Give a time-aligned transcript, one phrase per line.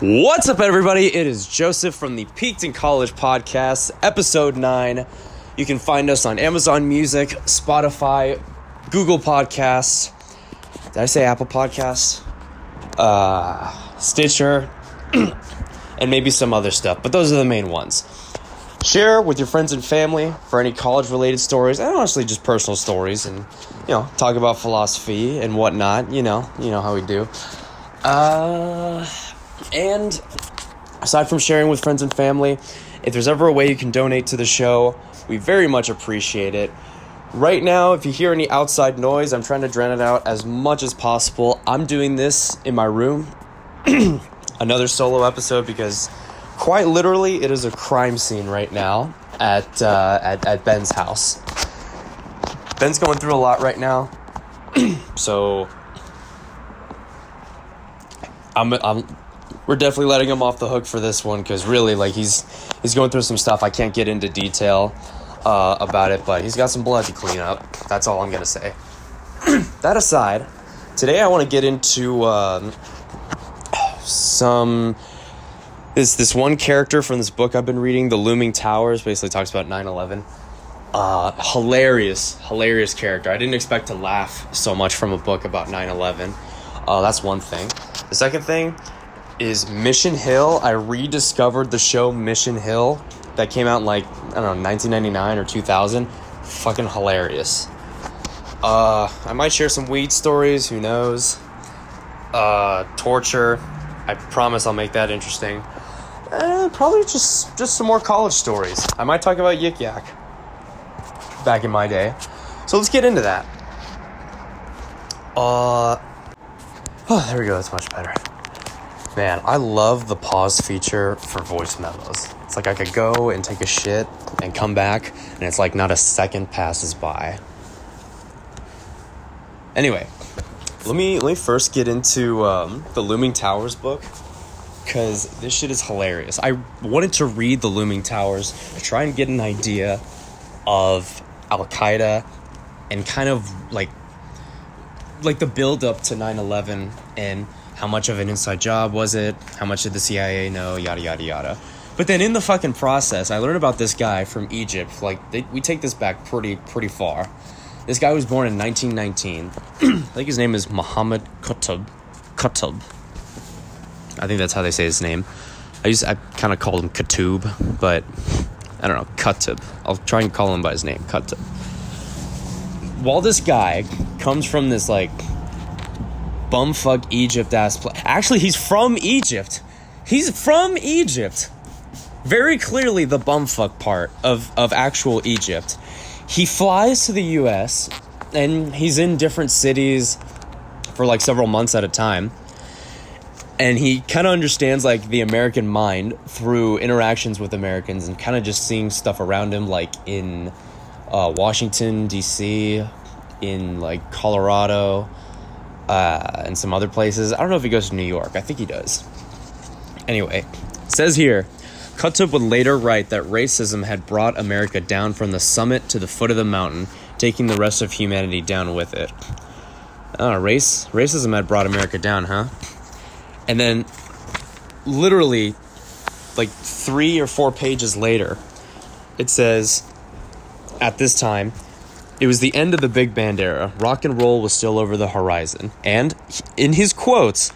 [0.00, 1.06] What's up, everybody?
[1.06, 5.06] It is Joseph from the Peaked in College podcast, episode 9.
[5.56, 8.38] You can find us on Amazon Music, Spotify,
[8.90, 10.12] Google Podcasts.
[10.92, 12.22] Did I say Apple Podcasts?
[12.98, 14.68] Uh, Stitcher,
[15.14, 18.04] and maybe some other stuff, but those are the main ones.
[18.84, 22.76] Share with your friends and family for any college related stories, and honestly, just personal
[22.76, 23.38] stories, and
[23.88, 26.12] you know, talk about philosophy and whatnot.
[26.12, 27.26] You know, you know how we do.
[28.04, 29.06] Uh,
[29.72, 30.20] and
[31.02, 32.58] aside from sharing with friends and family,
[33.02, 34.98] if there's ever a way you can donate to the show,
[35.28, 36.70] we very much appreciate it.
[37.32, 40.44] Right now, if you hear any outside noise, I'm trying to drown it out as
[40.44, 41.60] much as possible.
[41.66, 43.26] I'm doing this in my room.
[44.60, 46.08] Another solo episode because
[46.56, 51.40] quite literally it is a crime scene right now at uh, at, at Ben's house.
[52.80, 54.10] Ben's going through a lot right now.
[55.14, 55.68] so
[58.54, 59.06] I'm I'm
[59.66, 62.44] we're definitely letting him off the hook for this one because really like he's
[62.82, 63.62] he's going through some stuff.
[63.62, 64.94] I can't get into detail
[65.46, 67.72] uh, about it but he's got some blood to clean up.
[67.88, 68.74] That's all i'm gonna say.
[69.82, 70.46] That aside
[70.96, 72.72] today i want to get into um,
[74.00, 74.96] some
[75.94, 79.50] this this one character from this book i've been reading the looming towers basically talks
[79.50, 80.24] about 9-11
[80.94, 83.30] uh, hilarious hilarious character.
[83.30, 86.34] I didn't expect to laugh so much from a book about 9-11
[86.88, 87.68] uh, that's one thing.
[88.08, 88.74] The second thing
[89.38, 90.60] is Mission Hill.
[90.62, 93.02] I rediscovered the show Mission Hill
[93.36, 96.06] that came out in like, I don't know, 1999 or 2000.
[96.06, 97.66] Fucking hilarious.
[98.62, 101.38] Uh, I might share some weed stories, who knows?
[102.32, 103.58] Uh, torture.
[104.06, 105.62] I promise I'll make that interesting.
[106.32, 108.84] And probably just just some more college stories.
[108.98, 110.04] I might talk about Yik Yak
[111.44, 112.14] back in my day.
[112.66, 113.46] So let's get into that.
[115.36, 115.96] Uh,
[117.08, 117.54] oh, there we go.
[117.54, 117.85] That's much.
[119.16, 122.34] Man, I love the pause feature for voice memos.
[122.44, 124.06] It's like I could go and take a shit
[124.42, 127.38] and come back, and it's like not a second passes by.
[129.74, 130.06] Anyway,
[130.84, 134.02] let me let me first get into um, the Looming Towers book
[134.84, 136.38] because this shit is hilarious.
[136.38, 139.98] I wanted to read the Looming Towers to try and get an idea
[140.66, 142.22] of Al Qaeda
[142.90, 143.88] and kind of like
[145.22, 149.36] like the build up to 9/11 and how much of an inside job was it?
[149.58, 150.76] How much did the CIA know?
[150.76, 151.58] Yada, yada, yada.
[151.96, 155.02] But then in the fucking process, I learned about this guy from Egypt.
[155.02, 157.28] Like, they, we take this back pretty, pretty far.
[157.86, 159.50] This guy was born in 1919.
[159.80, 161.86] I think his name is Muhammad Qutb.
[162.36, 162.76] Qutb.
[164.18, 165.24] I think that's how they say his name.
[165.84, 168.02] I used I kind of called him Katub, but
[168.80, 169.62] I don't know, Qutb.
[169.84, 171.38] I'll try and call him by his name, Qutb.
[173.02, 173.84] While this guy
[174.18, 175.12] comes from this like
[176.50, 178.00] bumfuck Egypt ass place.
[178.04, 179.62] Actually, he's from Egypt.
[180.06, 181.50] He's from Egypt.
[182.24, 185.78] Very clearly, the bumfuck part of, of actual Egypt.
[186.28, 187.88] He flies to the US
[188.32, 190.18] and he's in different cities
[190.94, 192.30] for like several months at a time.
[193.58, 198.36] And he kind of understands like the American mind through interactions with Americans and kind
[198.36, 200.52] of just seeing stuff around him, like in
[201.10, 202.84] uh, Washington, D.C.,
[203.40, 205.08] in like Colorado,
[205.88, 207.32] uh, and some other places.
[207.32, 208.32] I don't know if he goes to New York.
[208.34, 209.04] I think he does.
[210.08, 210.44] Anyway,
[210.88, 211.46] says here,
[211.96, 216.06] Qutb would later write that racism had brought America down from the summit to the
[216.06, 216.88] foot of the mountain,
[217.18, 219.10] taking the rest of humanity down with it.
[220.18, 222.46] Oh, race racism had brought America down, huh?
[223.48, 223.84] And then,
[224.84, 225.54] literally,
[226.36, 228.36] like three or four pages later,
[229.18, 229.82] it says,
[230.80, 231.52] at this time,
[232.20, 233.72] it was the end of the big band era.
[233.78, 235.72] Rock and roll was still over the horizon.
[235.84, 236.14] And
[236.56, 237.52] in his quotes,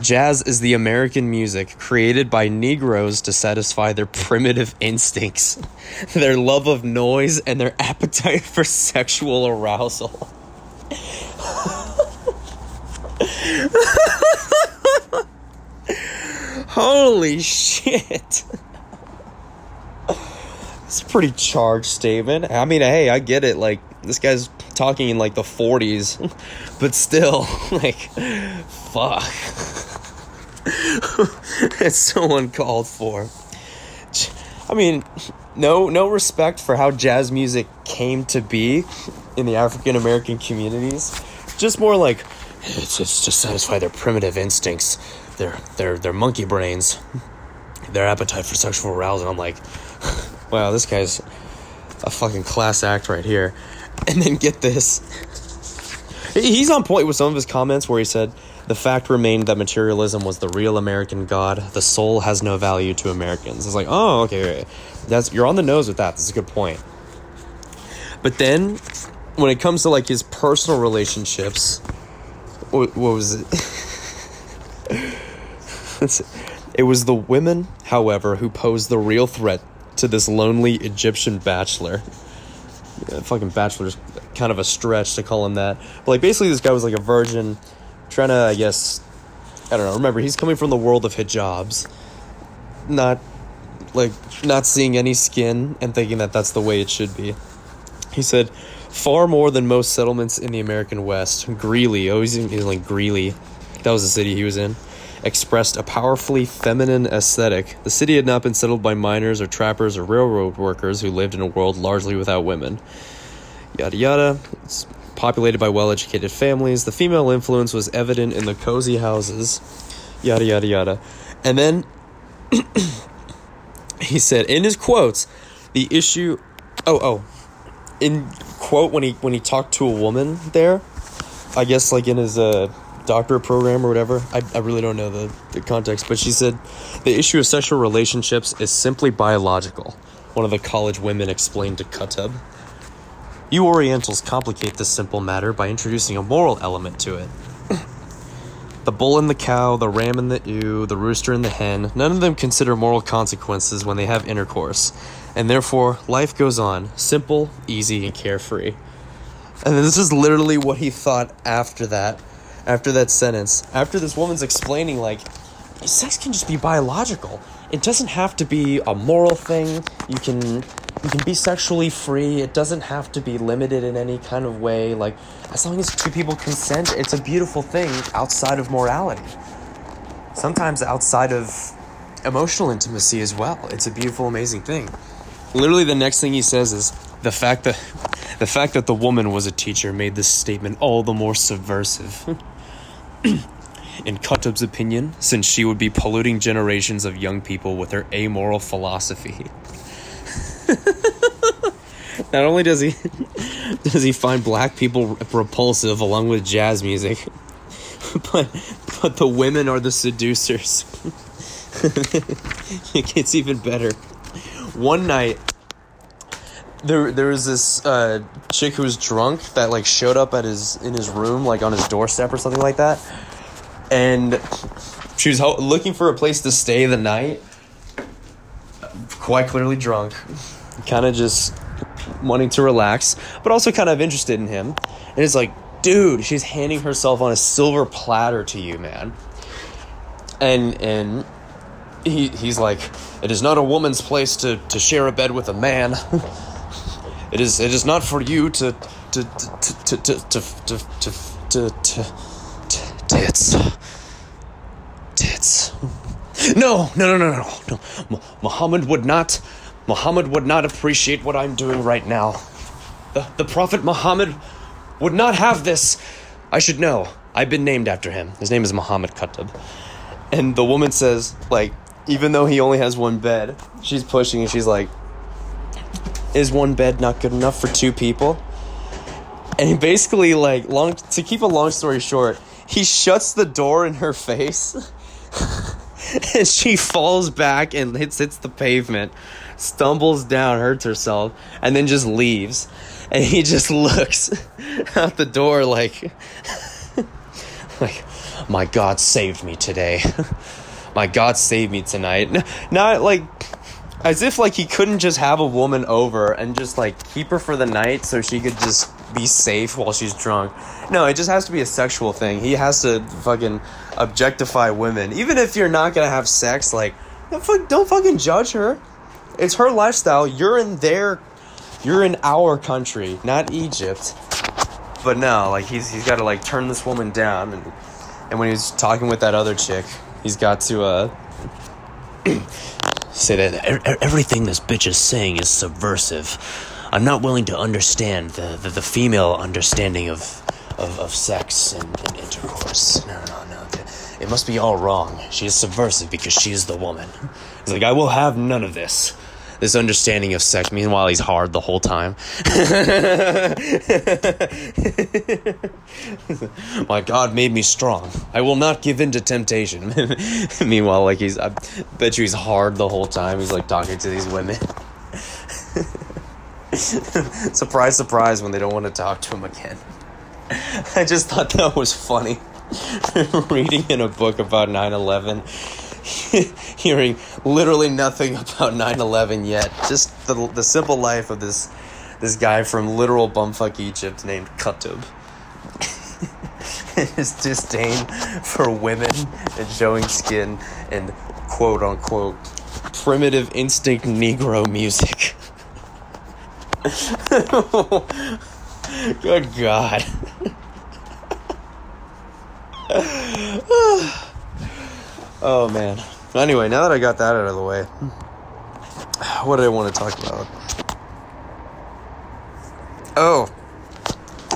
[0.00, 5.60] jazz is the American music created by Negroes to satisfy their primitive instincts,
[6.14, 10.08] their love of noise, and their appetite for sexual arousal.
[16.68, 18.44] Holy shit.
[20.92, 22.50] It's a pretty charged statement.
[22.50, 23.56] I mean, hey, I get it.
[23.56, 26.18] Like, this guy's talking in like the 40s,
[26.80, 27.96] but still, like,
[28.92, 29.22] fuck.
[31.80, 33.26] it's so uncalled for.
[34.68, 35.02] I mean,
[35.56, 38.84] no no respect for how jazz music came to be
[39.38, 41.18] in the African American communities.
[41.56, 42.22] Just more like
[42.64, 44.98] it's, it's to satisfy their primitive instincts,
[45.38, 46.98] their their their monkey brains,
[47.88, 49.30] their appetite for sexual arousal.
[49.30, 49.56] I'm like,
[50.52, 51.20] wow, this guy's
[52.04, 53.54] a fucking class act right here.
[54.08, 55.00] And then get this.
[56.34, 58.32] He's on point with some of his comments where he said,
[58.66, 61.58] The fact remained that materialism was the real American god.
[61.72, 63.64] The soul has no value to Americans.
[63.64, 64.64] It's like, oh, okay,
[65.06, 66.12] that's you're on the nose with that.
[66.12, 66.82] That's a good point.
[68.22, 68.78] But then,
[69.36, 71.78] when it comes to like his personal relationships,
[72.70, 73.46] what, what was it?
[76.74, 79.60] it was the women, however, who posed the real threat
[80.02, 82.02] to this lonely Egyptian bachelor.
[83.08, 83.96] Yeah, fucking bachelor's
[84.34, 85.78] kind of a stretch to call him that.
[86.04, 87.56] But like basically this guy was like a virgin
[88.10, 89.00] trying to I guess
[89.66, 91.90] I don't know, remember he's coming from the world of hijabs.
[92.88, 93.20] Not
[93.94, 94.12] like
[94.44, 97.36] not seeing any skin and thinking that that's the way it should be.
[98.12, 102.64] He said far more than most settlements in the American West, Greeley, oh he's, he's
[102.64, 103.34] like Greeley.
[103.84, 104.74] That was the city he was in
[105.22, 107.76] expressed a powerfully feminine aesthetic.
[107.84, 111.34] The city had not been settled by miners or trappers or railroad workers who lived
[111.34, 112.80] in a world largely without women.
[113.78, 114.38] Yada yada.
[114.64, 114.86] It's
[115.16, 116.84] populated by well educated families.
[116.84, 119.60] The female influence was evident in the cozy houses.
[120.22, 121.00] Yada yada yada.
[121.44, 121.84] And then
[124.00, 125.26] he said in his quotes,
[125.72, 126.38] the issue
[126.86, 127.24] oh oh
[128.00, 128.26] in
[128.58, 130.80] quote when he when he talked to a woman there,
[131.56, 132.72] I guess like in his uh
[133.06, 134.22] doctorate program or whatever.
[134.32, 136.58] I, I really don't know the, the context, but she said
[137.04, 139.96] the issue of sexual relationships is simply biological.
[140.34, 142.32] One of the college women explained to Qutb.
[143.50, 147.28] You Orientals complicate this simple matter by introducing a moral element to it.
[148.84, 151.92] the bull and the cow, the ram and the ewe, the rooster and the hen,
[151.94, 154.92] none of them consider moral consequences when they have intercourse,
[155.36, 158.74] and therefore life goes on, simple, easy, and carefree.
[159.66, 162.20] And this is literally what he thought after that
[162.66, 165.20] after that sentence, after this woman's explaining, like,
[165.84, 167.40] sex can just be biological.
[167.70, 169.84] It doesn't have to be a moral thing.
[170.08, 170.62] You can
[171.02, 172.42] you can be sexually free.
[172.42, 174.94] It doesn't have to be limited in any kind of way.
[174.94, 175.16] Like,
[175.52, 179.22] as long as two people consent, it's a beautiful thing outside of morality.
[180.34, 181.72] Sometimes outside of
[182.24, 183.58] emotional intimacy as well.
[183.72, 184.88] It's a beautiful, amazing thing.
[185.54, 186.92] Literally, the next thing he says is
[187.22, 187.74] the fact that
[188.38, 192.38] the fact that the woman was a teacher made this statement all the more subversive.
[194.04, 198.58] In Qutb's opinion, since she would be polluting generations of young people with her amoral
[198.58, 199.46] philosophy.
[202.32, 202.94] Not only does he
[203.84, 207.26] does he find black people repulsive along with jazz music,
[208.32, 208.48] but
[209.00, 210.84] but the women are the seducers.
[212.94, 213.92] it gets even better.
[214.74, 215.38] One night,
[216.84, 220.76] there there was this uh, chick who was drunk that like showed up at his
[220.82, 222.98] in his room like on his doorstep or something like that,
[223.90, 224.40] and
[225.16, 227.40] she was ho- looking for a place to stay the night.
[229.10, 230.14] Quite clearly drunk,
[230.86, 231.54] kind of just
[232.22, 234.74] wanting to relax, but also kind of interested in him.
[235.10, 235.52] And it's like,
[235.82, 239.12] dude, she's handing herself on a silver platter to you, man.
[240.40, 241.24] And and
[242.04, 242.80] he he's like,
[243.22, 245.94] it is not a woman's place to to share a bed with a man.
[247.32, 248.72] It is it is not for you to
[249.12, 250.40] to to to to to
[250.70, 251.20] to
[251.50, 252.12] to to
[253.08, 253.56] tits
[255.14, 255.72] tits.
[256.56, 257.30] No, no, no, no,
[257.68, 257.80] no,
[258.10, 258.20] no.
[258.42, 259.40] Muhammad would not.
[259.86, 262.40] Muhammad would not appreciate what I'm doing right now.
[263.14, 264.34] The the Prophet Muhammad
[265.00, 265.98] would not have this.
[266.50, 267.08] I should know.
[267.34, 268.32] I've been named after him.
[268.40, 269.48] His name is Muhammad Qutb.
[270.30, 271.72] And the woman says, like,
[272.06, 274.88] even though he only has one bed, she's pushing and she's like,
[276.34, 278.42] is one bed not good enough for two people?
[279.58, 283.86] And he basically like long to keep a long story short, he shuts the door
[283.86, 284.92] in her face.
[286.34, 289.12] and she falls back and hits hits the pavement,
[289.56, 292.68] stumbles down, hurts herself, and then just leaves.
[293.10, 294.30] And he just looks
[294.96, 296.12] out the door like
[297.80, 298.04] like
[298.48, 300.02] my God saved me today.
[300.94, 302.30] my God saved me tonight.
[302.70, 303.22] Not like
[304.04, 307.38] as if like he couldn't just have a woman over and just like keep her
[307.38, 310.52] for the night so she could just be safe while she's drunk.
[310.90, 312.40] No, it just has to be a sexual thing.
[312.40, 313.60] He has to fucking
[313.96, 315.12] objectify women.
[315.12, 316.94] Even if you're not gonna have sex, like
[317.30, 318.80] don't fucking judge her.
[319.38, 320.26] It's her lifestyle.
[320.26, 321.20] You're in their
[321.84, 324.14] you're in our country, not Egypt.
[325.04, 327.72] But no, like he's he's got to like turn this woman down and
[328.30, 329.84] and when he's talking with that other chick,
[330.22, 331.16] he's got to uh
[333.12, 336.38] say that everything this bitch is saying is subversive.
[336.92, 340.42] I'm not willing to understand the, the, the female understanding of,
[340.78, 343.06] of, of sex and, and, intercourse.
[343.06, 343.62] No, no, no.
[344.20, 345.18] It must be all wrong.
[345.30, 347.08] She is subversive because she is the woman.
[347.62, 349.16] It's like, I will have none of this.
[349.62, 350.72] This understanding of sex.
[350.72, 352.16] Meanwhile, he's hard the whole time.
[356.88, 358.10] My God made me strong.
[358.34, 359.94] I will not give in to temptation.
[360.66, 361.50] Meanwhile, like he's, I
[361.96, 363.38] bet you he's hard the whole time.
[363.38, 364.56] He's like talking to these women.
[366.72, 369.78] surprise, surprise, when they don't want to talk to him again.
[370.96, 372.40] I just thought that was funny.
[373.48, 375.44] Reading in a book about 9 11
[376.78, 379.70] hearing literally nothing about 9-11 yet.
[379.88, 381.70] Just the, the simple life of this
[382.20, 385.04] this guy from literal bumfuck egypt named Qutb
[387.16, 388.06] his disdain
[388.44, 389.10] for women
[389.58, 390.56] and showing skin
[390.92, 391.12] and
[391.48, 392.36] quote unquote
[392.92, 395.34] primitive instinct negro music.
[399.22, 400.04] Good god
[405.44, 406.00] Oh man.
[406.36, 407.82] Anyway, now that I got that out of the way,
[409.44, 410.46] what did I want to talk about?
[413.16, 413.52] Oh.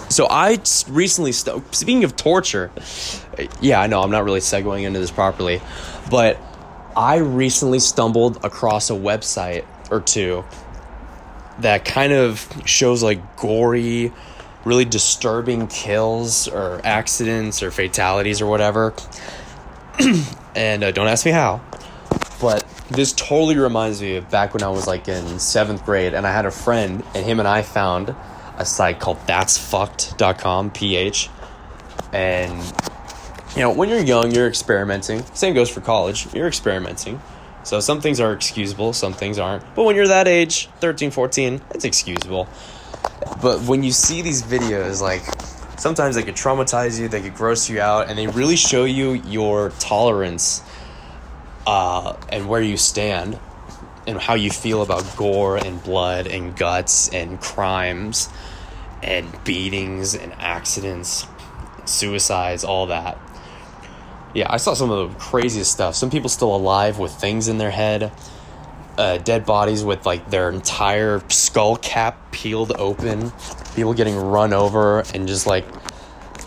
[0.09, 2.71] So I recently st- speaking of torture.
[3.61, 5.61] Yeah, I know I'm not really segueing into this properly,
[6.09, 6.38] but
[6.97, 10.45] I recently stumbled across a website or two
[11.59, 14.12] that kind of shows like gory,
[14.64, 18.95] really disturbing kills or accidents or fatalities or whatever.
[20.56, 21.60] and uh, don't ask me how,
[22.40, 26.26] but this totally reminds me of back when I was like in seventh grade, and
[26.26, 28.14] I had a friend, and him and I found
[28.56, 31.30] a site called that'sfucked.com, ph,
[32.12, 32.75] and
[33.54, 35.22] you know when you're young, you're experimenting.
[35.34, 36.32] Same goes for college.
[36.34, 37.20] You're experimenting.
[37.62, 39.62] So some things are excusable, some things aren't.
[39.75, 42.48] But when you're that age, 13, 14, it's excusable.
[43.42, 45.25] But when you see these videos like
[45.87, 49.12] sometimes they could traumatize you, they could gross you out, and they really show you
[49.12, 50.61] your tolerance
[51.64, 53.38] uh, and where you stand
[54.05, 58.28] and how you feel about gore and blood and guts and crimes
[59.00, 61.25] and beatings and accidents,
[61.85, 63.16] suicides, all that.
[64.35, 65.95] Yeah, I saw some of the craziest stuff.
[65.95, 68.11] Some people still alive with things in their head.
[68.99, 73.31] Uh, dead bodies with like their entire skull cap peeled open
[73.76, 75.67] people getting run over and just like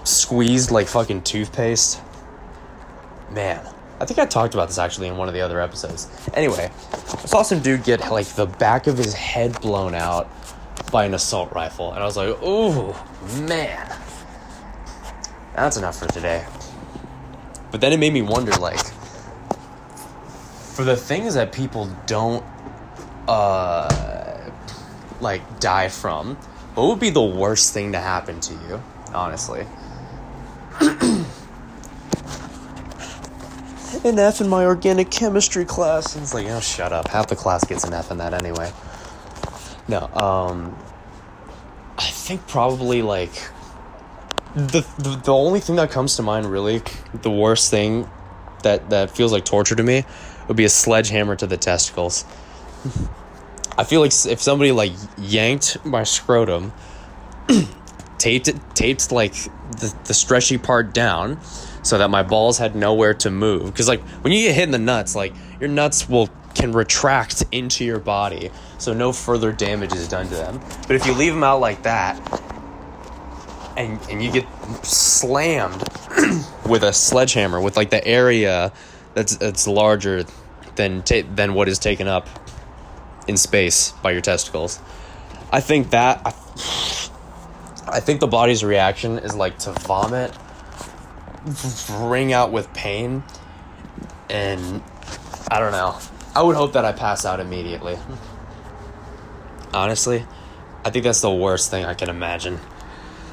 [0.03, 2.01] squeezed like fucking toothpaste.
[3.29, 3.63] Man,
[3.99, 6.09] I think I talked about this actually in one of the other episodes.
[6.33, 10.27] Anyway, I saw some dude get like the back of his head blown out
[10.91, 12.95] by an assault rifle, and I was like, "Ooh,
[13.47, 13.95] man,
[15.55, 16.43] that's enough for today."
[17.69, 18.79] But then it made me wonder, like,
[20.79, 22.41] for the things that people don't,
[23.27, 24.49] uh,
[25.19, 26.37] like die from,
[26.75, 28.81] what would be the worst thing to happen to you,
[29.13, 29.67] honestly?
[34.05, 36.15] an F in my organic chemistry class.
[36.15, 37.09] And it's like, oh, shut up.
[37.09, 38.71] Half the class gets an F in that anyway.
[39.89, 40.77] No, um,
[41.97, 43.33] I think probably like
[44.55, 46.81] the, the the only thing that comes to mind really,
[47.11, 48.09] the worst thing
[48.63, 50.05] that that feels like torture to me
[50.49, 52.25] would be a sledgehammer to the testicles.
[53.77, 56.73] I feel like if somebody like yanked my scrotum,
[58.17, 61.39] taped it, taped like the, the stretchy part down,
[61.83, 63.67] so that my balls had nowhere to move.
[63.67, 67.45] Because like when you get hit in the nuts, like your nuts will can retract
[67.51, 70.59] into your body, so no further damage is done to them.
[70.87, 72.19] But if you leave them out like that,
[73.77, 74.45] and and you get
[74.83, 75.83] slammed
[76.67, 78.73] with a sledgehammer with like the area
[79.19, 80.23] that's that's larger
[80.75, 82.29] than ta- than what is taken up
[83.27, 84.79] in space by your testicles.
[85.51, 86.29] I think that I,
[87.97, 90.33] I think the body's reaction is like to vomit,
[91.91, 93.23] ring out with pain,
[94.29, 94.81] and
[95.51, 95.99] I don't know.
[96.33, 97.97] I would hope that I pass out immediately.
[99.73, 100.25] Honestly,
[100.85, 102.57] I think that's the worst thing I can imagine.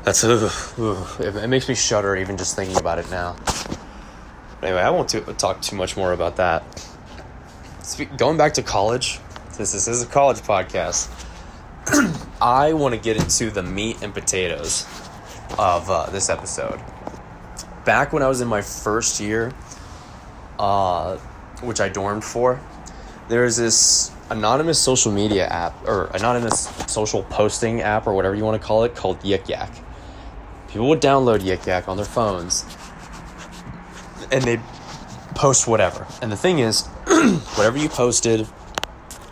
[0.03, 3.37] That's ugh, ugh, it, it makes me shudder even just thinking about it now.
[4.67, 5.09] Anyway, I won't
[5.39, 6.65] talk too much more about that.
[7.83, 9.21] Spe- going back to college,
[9.53, 11.09] since this is a college podcast,
[12.43, 14.85] I want to get into the meat and potatoes
[15.57, 16.81] of uh, this episode.
[17.85, 19.53] Back when I was in my first year,
[20.59, 21.17] uh,
[21.63, 22.61] which I dormed for,
[23.29, 28.45] there was this anonymous social media app or anonymous social posting app or whatever you
[28.45, 29.71] want to call it called Yik Yak.
[30.67, 32.65] People would download Yik Yak on their phones
[34.31, 34.61] and they
[35.35, 36.07] post whatever.
[36.23, 36.87] And the thing is,
[37.57, 38.47] whatever you posted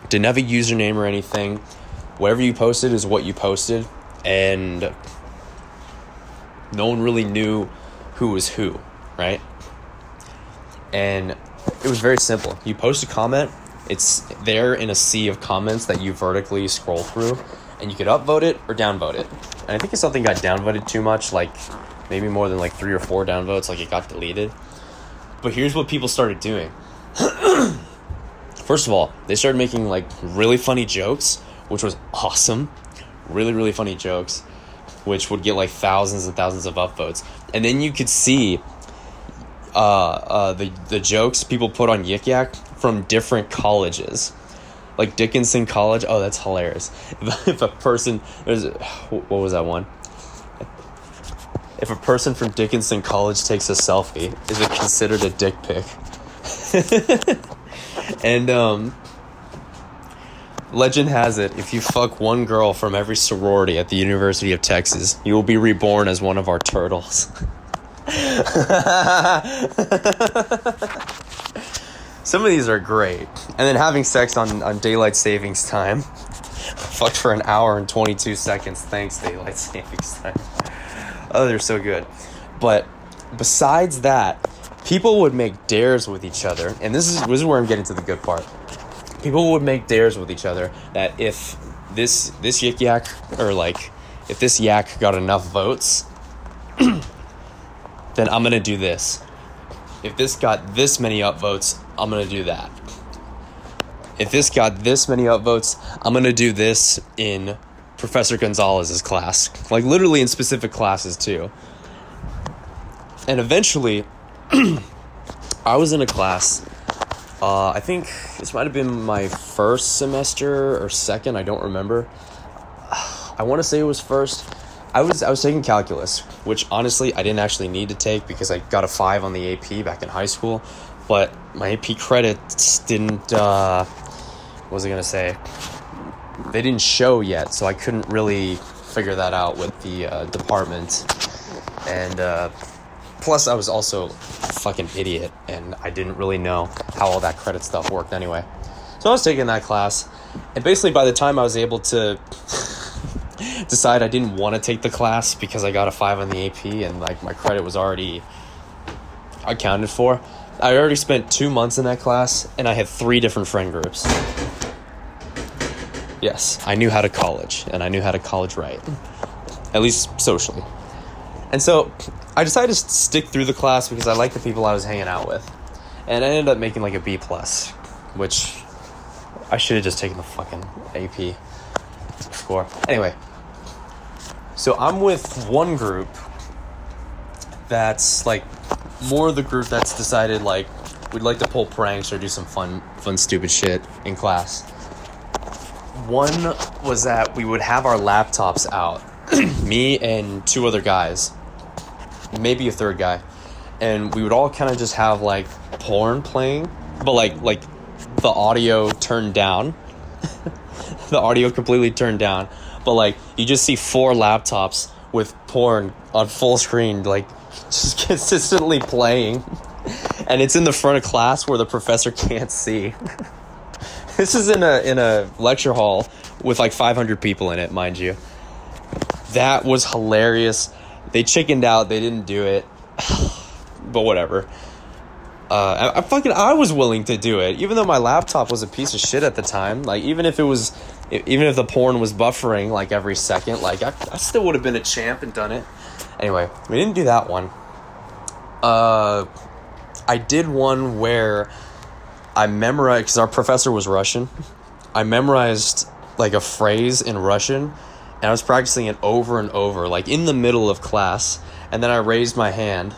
[0.09, 1.59] didn't have a username or anything.
[2.19, 3.87] Whatever you posted is what you posted,
[4.25, 4.95] and
[6.73, 7.69] no one really knew
[8.15, 8.79] who was who,
[9.19, 9.41] right?
[10.93, 12.57] And it was very simple.
[12.65, 13.51] You post a comment,
[13.91, 17.37] It's there in a sea of comments that you vertically scroll through,
[17.81, 19.27] and you could upvote it or downvote it.
[19.63, 21.51] And I think if something got downvoted too much, like
[22.09, 24.53] maybe more than like three or four downvotes, like it got deleted.
[25.45, 26.73] But here's what people started doing.
[28.57, 31.37] First of all, they started making like really funny jokes,
[31.69, 32.71] which was awesome.
[33.29, 34.41] Really, really funny jokes,
[35.05, 37.23] which would get like thousands and thousands of upvotes.
[37.53, 38.59] And then you could see
[39.75, 44.33] uh, uh, the the jokes people put on Yik Yak from different colleges,
[44.97, 46.07] like Dickinson College.
[46.09, 46.91] Oh, that's hilarious!
[47.47, 48.65] If, a person there's
[49.11, 49.85] what was that one?
[51.85, 55.85] If a person from Dickinson College takes a selfie, is it considered a dick pic?
[58.25, 58.95] and um,
[60.73, 64.63] legend has it, if you fuck one girl from every sorority at the University of
[64.63, 67.31] Texas, you will be reborn as one of our turtles.
[72.25, 73.29] Some of these are great.
[73.49, 76.01] And then having sex on, on daylight savings time.
[76.01, 78.81] Fucked for an hour and 22 seconds.
[78.81, 80.37] Thanks, daylight savings time.
[81.35, 82.07] Oh, they're so good.
[82.61, 82.87] But
[83.37, 84.39] besides that,
[84.85, 86.75] people would make dares with each other.
[86.81, 88.47] And this is, this is where I'm getting to the good part.
[89.23, 91.57] People would make dares with each other that if
[91.95, 93.07] this this yik yak
[93.39, 93.91] or like
[94.29, 96.05] if this yak got enough votes
[96.79, 99.23] then I'm gonna do this.
[100.03, 102.71] If this got this many upvotes, I'm gonna do that.
[104.19, 107.57] If this got this many upvotes, I'm gonna do this in
[107.99, 109.51] Professor Gonzalez's class.
[109.71, 111.51] Like literally in specific classes too.
[113.27, 114.05] And eventually,
[115.65, 116.65] I was in a class.
[117.41, 118.07] Uh, I think
[118.39, 121.37] this might have been my first semester or second.
[121.37, 122.09] I don't remember.
[123.39, 124.49] I want to say it was first
[124.95, 128.53] I was I was taking calculus, which honestly I didn't actually need to take because
[128.53, 130.63] I got a five on the AP back in high school,
[131.09, 133.33] but my AP credits didn't.
[133.33, 135.37] Uh, what was I gonna say?
[136.51, 141.05] They didn't show yet, so I couldn't really figure that out with the uh, department,
[141.89, 142.51] and uh,
[143.21, 147.37] plus I was also a fucking idiot, and I didn't really know how all that
[147.37, 148.45] credit stuff worked anyway.
[149.01, 150.09] So I was taking that class,
[150.55, 152.19] and basically by the time I was able to
[153.69, 156.47] decide I didn't want to take the class because I got a five on the
[156.47, 158.23] AP and like my credit was already
[159.47, 160.21] accounted for.
[160.61, 164.05] I already spent two months in that class and I had three different friend groups.
[166.25, 168.81] Yes, I knew how to college and I knew how to college right,
[169.75, 170.63] at least socially.
[171.53, 171.93] And so
[172.35, 175.03] I decided to stick through the class because I liked the people I was hanging
[175.07, 175.47] out with.
[176.07, 177.73] And I ended up making like a B plus,
[178.17, 178.57] which
[179.51, 181.37] I should have just taken the fucking AP
[182.33, 182.67] score.
[182.89, 183.15] Anyway,
[184.57, 186.09] so I'm with one group
[187.69, 188.45] that's like
[189.11, 190.69] more the group that's decided like
[191.13, 194.71] we'd like to pull pranks or do some fun fun stupid shit in class.
[196.07, 196.55] One
[196.85, 199.03] was that we would have our laptops out,
[199.65, 201.33] me and two other guys,
[202.39, 203.23] maybe a third guy,
[203.81, 205.49] and we would all kind of just have like
[205.81, 206.69] porn playing,
[207.05, 207.63] but like like
[208.17, 209.75] the audio turned down,
[211.11, 212.49] the audio completely turned down
[212.85, 217.27] but like you just see four laptops with porn on full screen, like
[217.67, 219.43] just consistently playing.
[220.27, 222.95] And it's in the front of class where the professor can't see.
[224.17, 226.07] This is in a in a lecture hall
[226.43, 228.17] with like 500 people in it, mind you.
[229.33, 230.73] That was hilarious.
[231.13, 231.89] They chickened out.
[231.89, 232.67] They didn't do it.
[233.93, 234.49] but whatever.
[235.51, 238.63] Uh, I, I, fucking I was willing to do it, even though my laptop was
[238.63, 239.83] a piece of shit at the time.
[239.83, 240.73] Like even if it was
[241.11, 244.65] even if the porn was buffering like every second, like I, I still would have
[244.65, 245.65] been a champ and done it.
[246.19, 247.51] Anyway, we didn't do that one.
[248.63, 249.27] Uh,
[250.09, 251.51] I did one where
[252.36, 254.30] I memorized because our professor was Russian.
[254.96, 257.74] I memorized like a phrase in Russian,
[258.22, 261.40] and I was practicing it over and over, like in the middle of class.
[261.72, 262.96] And then I raised my hand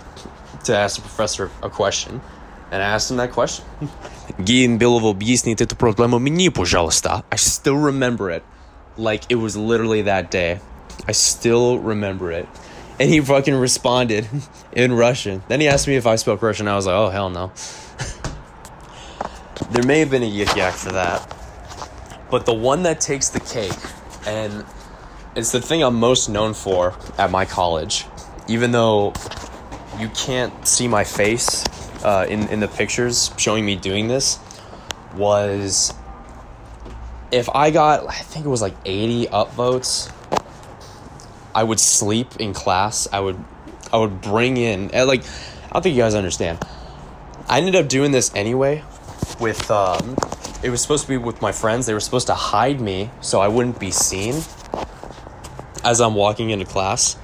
[0.65, 2.21] to ask the professor a question,
[2.71, 3.65] and I asked him that question.
[4.37, 7.23] Гейн Белово объяснит эту проблему мне, пожалуйста.
[7.31, 8.43] I still remember it.
[8.97, 10.59] Like it was literally that day.
[11.07, 12.47] I still remember it.
[12.99, 14.27] And he fucking responded
[14.73, 15.41] in Russian.
[15.47, 16.67] Then he asked me if I spoke Russian.
[16.67, 17.51] I was like, oh, hell no.
[19.70, 21.36] there may have been a yik yak for that.
[22.30, 23.76] But the one that takes the cake,
[24.26, 24.64] and
[25.34, 28.04] it's the thing I'm most known for at my college,
[28.48, 29.12] even though
[29.98, 31.64] you can't see my face
[32.04, 34.38] uh, in in the pictures showing me doing this
[35.14, 35.94] was
[37.32, 40.12] if I got I think it was like 80 upvotes,
[41.54, 43.08] I would sleep in class.
[43.12, 43.42] I would
[43.92, 46.58] I would bring in like I don't think you guys understand.
[47.48, 48.82] I ended up doing this anyway
[49.40, 50.16] with um,
[50.62, 51.86] it was supposed to be with my friends.
[51.86, 54.42] They were supposed to hide me so I wouldn't be seen
[55.84, 57.16] as I'm walking into class.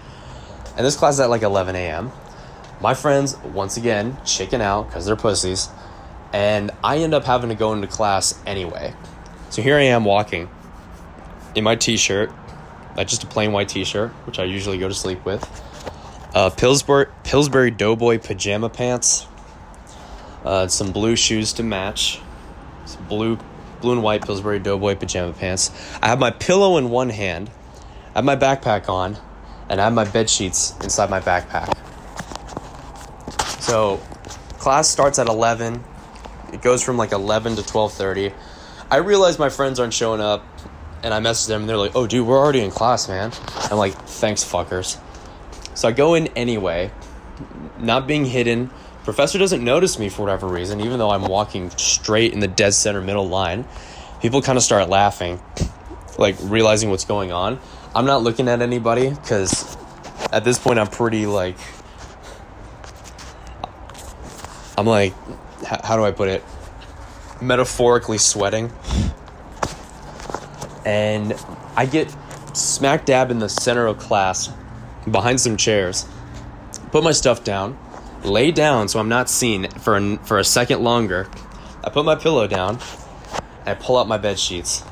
[0.76, 2.12] And this class is at like 11 a.m.
[2.80, 5.68] My friends, once again, chicken out because they're pussies.
[6.32, 8.94] And I end up having to go into class anyway.
[9.50, 10.48] So here I am walking
[11.54, 12.32] in my t shirt,
[12.96, 15.42] like just a plain white t shirt, which I usually go to sleep with.
[16.34, 19.26] Uh, Pillsbury, Pillsbury Doughboy pajama pants,
[20.44, 22.20] uh, some blue shoes to match,
[22.86, 23.38] some blue,
[23.80, 25.70] blue and white Pillsbury Doughboy pajama pants.
[26.02, 27.50] I have my pillow in one hand,
[28.14, 29.16] I have my backpack on,
[29.68, 31.78] and I have my bed sheets inside my backpack.
[33.60, 34.00] So,
[34.58, 35.82] class starts at eleven.
[36.52, 38.32] It goes from like eleven to twelve thirty.
[38.90, 40.44] I realize my friends aren't showing up,
[41.02, 43.32] and I message them, and they're like, "Oh, dude, we're already in class, man."
[43.70, 44.98] I'm like, "Thanks, fuckers."
[45.74, 46.90] So I go in anyway,
[47.78, 48.70] not being hidden.
[49.04, 52.72] Professor doesn't notice me for whatever reason, even though I'm walking straight in the dead
[52.72, 53.64] center middle line.
[54.20, 55.40] People kind of start laughing,
[56.18, 57.58] like realizing what's going on.
[57.94, 59.76] I'm not looking at anybody because
[60.32, 61.56] at this point I'm pretty like.
[64.78, 65.14] I'm like,
[65.64, 66.44] how do I put it?
[67.40, 68.72] Metaphorically sweating.
[70.86, 71.34] And
[71.76, 72.14] I get
[72.54, 74.48] smack dab in the center of class
[75.10, 76.06] behind some chairs,
[76.90, 77.76] put my stuff down,
[78.24, 81.28] lay down so I'm not seen for a, for a second longer.
[81.84, 82.78] I put my pillow down,
[83.66, 84.84] I pull out my bed sheets,